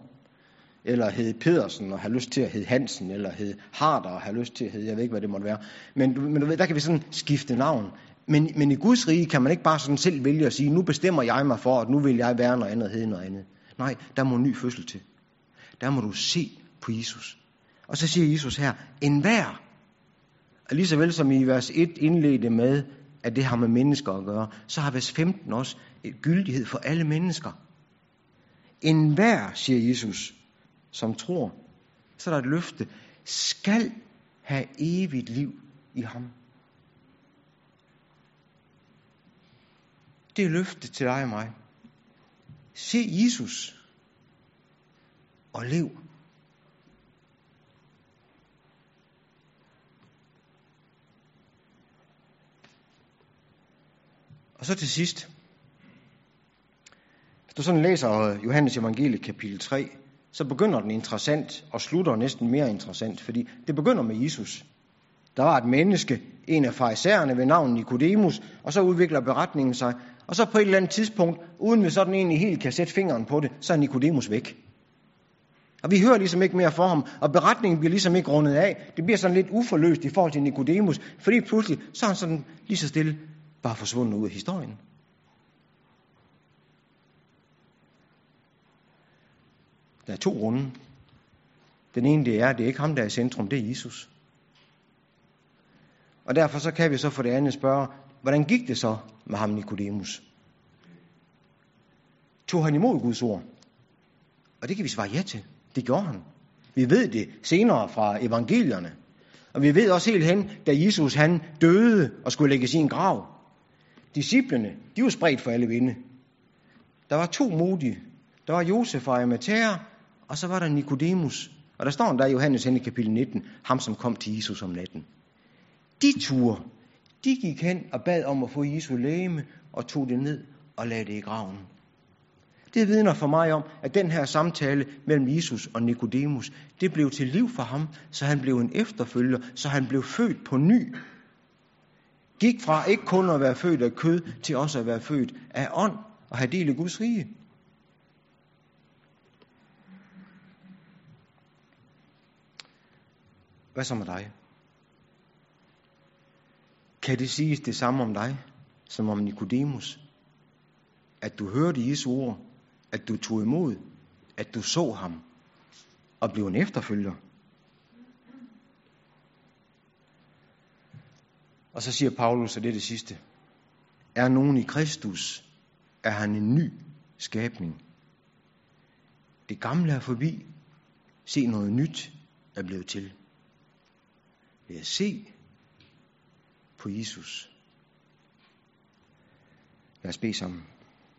Eller 0.85 1.11
hedde 1.11 1.35
Pedersen 1.39 1.93
og 1.93 2.01
have 2.01 2.15
lyst 2.15 2.31
til 2.31 2.41
at 2.41 2.51
hedde 2.51 2.67
Hansen, 2.67 3.11
eller 3.11 3.33
hedde 3.33 3.55
Harder 3.73 4.11
og 4.11 4.21
have 4.21 4.39
lyst 4.39 4.55
til 4.55 4.65
at 4.65 4.71
hedde, 4.71 4.87
jeg 4.87 4.97
ved 4.97 5.03
ikke, 5.03 5.13
hvad 5.13 5.21
det 5.21 5.31
måtte 5.31 5.45
være. 5.45 5.59
Men, 5.95 6.33
men 6.33 6.41
du 6.41 6.47
ved, 6.47 6.57
der 6.57 6.67
kan 6.67 6.75
vi 6.75 6.81
sådan 6.81 7.03
skifte 7.11 7.57
navn. 7.57 7.91
Men, 8.27 8.51
men 8.57 8.73
i 8.73 8.75
Guds 8.75 9.09
rige 9.09 9.27
kan 9.27 9.43
man 9.43 9.51
ikke 9.51 9.63
bare 9.63 9.79
sådan 9.79 9.97
selv 9.97 10.25
vælge 10.25 10.47
at 10.47 10.53
sige, 10.53 10.71
nu 10.71 10.83
bestemmer 10.83 11.23
jeg 11.23 11.47
mig 11.47 11.61
for, 11.61 11.81
at 11.81 11.91
nu 11.91 11.99
vil 11.99 12.17
jeg 12.17 12.39
være 12.39 12.59
noget 12.59 12.73
andet 12.73 12.87
og 12.87 12.93
hedde 12.93 13.07
noget 13.07 13.25
andet. 13.25 13.45
Nej, 13.79 13.95
der 14.17 14.25
må 14.25 14.37
en 14.37 14.43
ny 14.43 14.57
fødsel 14.57 14.87
til. 14.87 15.01
Der 15.81 15.91
må 15.91 16.01
du 16.01 16.13
se 16.13 16.59
på 16.81 16.93
Jesus. 16.93 17.39
Og 17.89 17.97
så 17.97 18.07
siger 18.07 18.33
Jesus 18.33 18.57
her, 18.57 18.73
en 19.01 19.21
hver, 19.21 19.63
lige 20.71 20.87
så 20.87 20.97
vel 20.97 21.13
som 21.13 21.31
i 21.31 21.45
vers 21.45 21.71
1 21.75 21.91
indledte 21.97 22.51
med, 22.51 22.83
at 23.25 23.37
det 23.37 23.45
har 23.45 23.57
med 23.57 23.69
mennesker 23.69 24.13
at 24.13 24.25
gøre, 24.25 24.49
så 24.67 24.81
har 24.81 24.91
vers 24.91 25.13
15 25.13 25.53
også 25.53 25.77
et 26.05 26.15
gyldighed 26.23 26.65
for 26.65 26.79
alle 26.79 27.05
mennesker. 27.05 27.51
En 28.81 29.15
hver, 29.15 29.51
siger 29.55 29.89
Jesus, 29.89 30.35
som 30.93 31.15
tror, 31.15 31.55
så 32.17 32.31
er 32.31 32.35
der 32.35 32.39
et 32.43 32.51
løfte, 32.51 32.89
skal 33.25 33.93
have 34.43 34.67
evigt 34.79 35.29
liv 35.29 35.61
i 35.95 36.03
ham. 36.03 36.31
Det 40.37 40.45
er 40.45 40.49
løfte 40.49 40.89
til 40.89 41.07
dig 41.07 41.23
og 41.23 41.29
mig. 41.29 41.53
Se 42.75 43.09
Jesus 43.11 43.83
og 45.53 45.67
lev. 45.67 45.91
Og 54.55 54.67
så 54.67 54.75
til 54.75 54.89
sidst. 54.89 55.29
Hvis 57.45 57.55
du 57.55 57.63
sådan 57.63 57.83
læser 57.83 58.41
Johannes 58.45 58.77
evangelie 58.77 59.19
kapitel 59.19 59.59
3, 59.59 59.91
så 60.33 60.45
begynder 60.45 60.81
den 60.81 60.91
interessant 60.91 61.65
og 61.71 61.81
slutter 61.81 62.17
næsten 62.17 62.51
mere 62.51 62.71
interessant, 62.71 63.21
fordi 63.21 63.49
det 63.67 63.75
begynder 63.75 64.03
med 64.03 64.17
Jesus. 64.17 64.65
Der 65.37 65.43
var 65.43 65.57
et 65.57 65.65
menneske, 65.65 66.23
en 66.49 66.65
af 66.65 66.75
farisæerne 66.75 67.37
ved 67.37 67.47
navn 67.47 67.75
Nikodemus, 67.75 68.43
og 68.63 68.73
så 68.73 68.81
udvikler 68.81 69.21
beretningen 69.21 69.75
sig. 69.75 69.95
Og 70.27 70.37
så 70.37 70.45
på 70.45 70.59
et 70.59 70.63
eller 70.63 70.77
andet 70.77 70.91
tidspunkt, 70.91 71.41
uden 71.59 71.85
vi 71.85 71.91
sådan 71.91 72.15
egentlig 72.15 72.39
helt 72.39 72.61
kan 72.61 72.73
sætte 72.73 72.93
fingeren 72.93 73.25
på 73.25 73.41
det, 73.41 73.51
så 73.61 73.73
er 73.73 73.77
Nikodemus 73.77 74.31
væk. 74.31 74.57
Og 75.83 75.91
vi 75.91 76.01
hører 76.01 76.19
ligesom 76.19 76.43
ikke 76.43 76.57
mere 76.57 76.73
for 76.73 76.87
ham, 76.89 77.05
og 77.21 77.33
beretningen 77.33 77.81
bliver 77.81 77.91
ligesom 77.91 78.17
ikke 78.17 78.31
rundet 78.31 78.55
af. 78.55 78.93
Det 78.97 79.05
bliver 79.05 79.19
sådan 79.19 79.35
lidt 79.37 79.47
uforløst 79.51 80.05
i 80.05 80.09
forhold 80.09 80.33
til 80.33 80.43
Nikodemus, 80.43 81.01
fordi 81.19 81.41
pludselig 81.41 81.79
så 81.93 82.07
er 82.07 82.09
han 82.09 82.17
sådan 82.17 82.45
lige 82.67 82.79
så 82.79 82.89
stille 82.89 83.19
bare 83.63 83.77
forsvundet 83.77 84.19
ud 84.19 84.25
af 84.25 84.31
historien. 84.31 84.79
Der 90.07 90.13
er 90.13 90.17
to 90.17 90.31
grunde. 90.31 90.71
Den 91.95 92.07
ene 92.07 92.25
det 92.25 92.41
er, 92.41 92.49
at 92.49 92.59
det 92.59 92.65
er 92.65 92.69
ikke 92.69 92.81
ham, 92.81 92.95
der 92.95 93.03
er 93.03 93.07
i 93.07 93.11
centrum, 93.11 93.49
det 93.49 93.59
er 93.59 93.69
Jesus. 93.69 94.09
Og 96.25 96.35
derfor 96.35 96.59
så 96.59 96.71
kan 96.71 96.91
vi 96.91 96.97
så 96.97 97.11
for 97.11 97.23
det 97.23 97.31
andet 97.31 97.53
spørge, 97.53 97.87
hvordan 98.23 98.45
gik 98.45 98.69
det 98.69 98.79
så 98.79 98.97
med 99.25 99.39
ham 99.39 99.51
Nikodemus? 99.51 100.23
Tog 102.47 102.65
han 102.65 102.75
imod 102.75 103.01
Guds 103.01 103.23
ord? 103.23 103.43
Og 104.61 104.69
det 104.69 104.77
kan 104.77 104.85
vi 104.85 104.89
svare 104.89 105.09
ja 105.09 105.23
til. 105.23 105.45
Det 105.77 105.85
gjorde 105.85 106.03
han. 106.03 106.23
Vi 106.75 106.91
ved 106.91 107.09
det 107.09 107.31
senere 107.43 107.89
fra 107.89 108.25
evangelierne. 108.25 108.93
Og 109.53 109.63
vi 109.63 109.75
ved 109.75 109.91
også 109.91 110.11
helt 110.11 110.25
hen, 110.25 110.51
da 110.67 110.73
Jesus 110.75 111.15
han 111.15 111.43
døde 111.61 112.11
og 112.25 112.33
skulle 112.33 112.51
lægge 112.51 112.69
sin 112.69 112.89
grav. 112.89 113.27
Disciplene, 114.15 114.77
de 114.97 115.03
var 115.03 115.09
spredt 115.09 115.41
for 115.41 115.51
alle 115.51 115.67
vinde. 115.67 115.95
Der 117.11 117.17
var 117.17 117.27
to 117.27 117.49
modige. 117.49 117.99
Der 118.47 118.53
var 118.53 118.63
Josef 118.63 119.09
og 119.09 119.17
Arimathea, 119.17 119.77
og 120.29 120.39
så 120.39 120.47
var 120.47 120.59
der 120.59 120.69
Nikodemus. 120.69 121.51
Og 121.79 121.87
der 121.87 121.93
står 121.93 122.13
der 122.13 122.27
i 122.27 122.33
Johannes 122.33 122.65
hen 122.65 122.77
i 122.77 122.79
kapitel 122.79 123.11
19, 123.11 123.45
ham 123.63 123.81
som 123.81 123.95
kom 123.95 124.17
til 124.17 124.35
Jesus 124.35 124.63
om 124.63 124.71
natten. 124.71 125.05
De 126.03 126.21
ture, 126.21 126.61
de 127.25 127.37
gik 127.37 127.63
hen 127.63 127.87
og 127.93 128.03
bad 128.05 128.25
om 128.25 128.43
at 128.43 128.51
få 128.51 128.65
Jesu 128.65 128.97
lægeme 128.97 129.45
og 129.73 129.87
tog 129.87 130.09
det 130.09 130.19
ned 130.19 130.45
og 130.77 130.87
lagde 130.87 131.05
det 131.05 131.13
i 131.13 131.21
graven. 131.21 131.59
Det 132.75 132.89
vidner 132.89 133.15
for 133.15 133.27
mig 133.27 133.53
om, 133.53 133.63
at 133.83 133.95
den 133.95 134.11
her 134.11 134.25
samtale 134.25 134.87
mellem 135.07 135.29
Jesus 135.29 135.69
og 135.75 135.83
Nikodemus, 135.83 136.53
det 136.81 136.93
blev 136.93 137.11
til 137.11 137.29
liv 137.29 137.49
for 137.49 137.63
ham, 137.63 137.89
så 138.11 138.25
han 138.25 138.41
blev 138.41 138.59
en 138.59 138.71
efterfølger, 138.75 139.39
så 139.55 139.69
han 139.69 139.87
blev 139.87 140.03
født 140.03 140.45
på 140.45 140.57
ny. 140.57 140.97
Gik 142.41 142.61
fra 142.61 142.85
ikke 142.85 143.05
kun 143.05 143.31
at 143.31 143.41
være 143.41 143.55
født 143.55 143.83
af 143.83 143.95
kød, 143.95 144.21
til 144.43 144.57
også 144.57 144.79
at 144.79 144.87
være 144.87 145.01
født 145.01 145.35
af 145.51 145.69
ånd 145.75 145.93
og 146.31 146.39
have 146.39 146.51
del 146.51 146.69
i 146.69 146.73
Guds 146.73 147.01
rige. 147.01 147.27
Hvad 153.73 153.85
så 153.85 153.95
med 153.95 154.07
dig? 154.07 154.33
Kan 157.03 157.19
det 157.19 157.31
siges 157.31 157.61
det 157.61 157.77
samme 157.77 158.03
om 158.03 158.15
dig, 158.15 158.39
som 158.89 159.09
om 159.09 159.19
Nikodemus? 159.19 160.01
At 161.21 161.39
du 161.39 161.51
hørte 161.51 161.89
Jesu 161.89 162.11
ord, 162.11 162.39
at 162.93 163.09
du 163.09 163.17
tog 163.17 163.43
imod, 163.43 163.77
at 164.37 164.55
du 164.55 164.63
så 164.63 164.93
ham 164.93 165.23
og 166.21 166.33
blev 166.33 166.47
en 166.47 166.57
efterfølger. 166.57 167.15
Og 171.73 171.83
så 171.83 171.93
siger 171.93 172.11
Paulus, 172.11 172.57
og 172.57 172.63
det 172.63 172.69
er 172.69 172.73
det 172.73 172.83
sidste, 172.83 173.19
er 174.15 174.29
nogen 174.29 174.57
i 174.57 174.63
Kristus, 174.63 175.45
er 176.03 176.11
han 176.11 176.35
en 176.35 176.55
ny 176.55 176.73
skabning. 177.19 177.83
Det 179.49 179.61
gamle 179.61 179.93
er 179.93 180.01
forbi, 180.01 180.47
se 181.25 181.47
noget 181.47 181.73
nyt 181.73 182.13
er 182.55 182.63
blevet 182.63 182.87
til. 182.87 183.13
Ved 184.73 184.81
at 184.81 184.87
se 184.87 185.33
på 186.77 186.89
Jesus. 186.89 187.51
Lad 190.03 190.09
os 190.09 190.19
bede 190.19 190.35
sammen. 190.35 190.72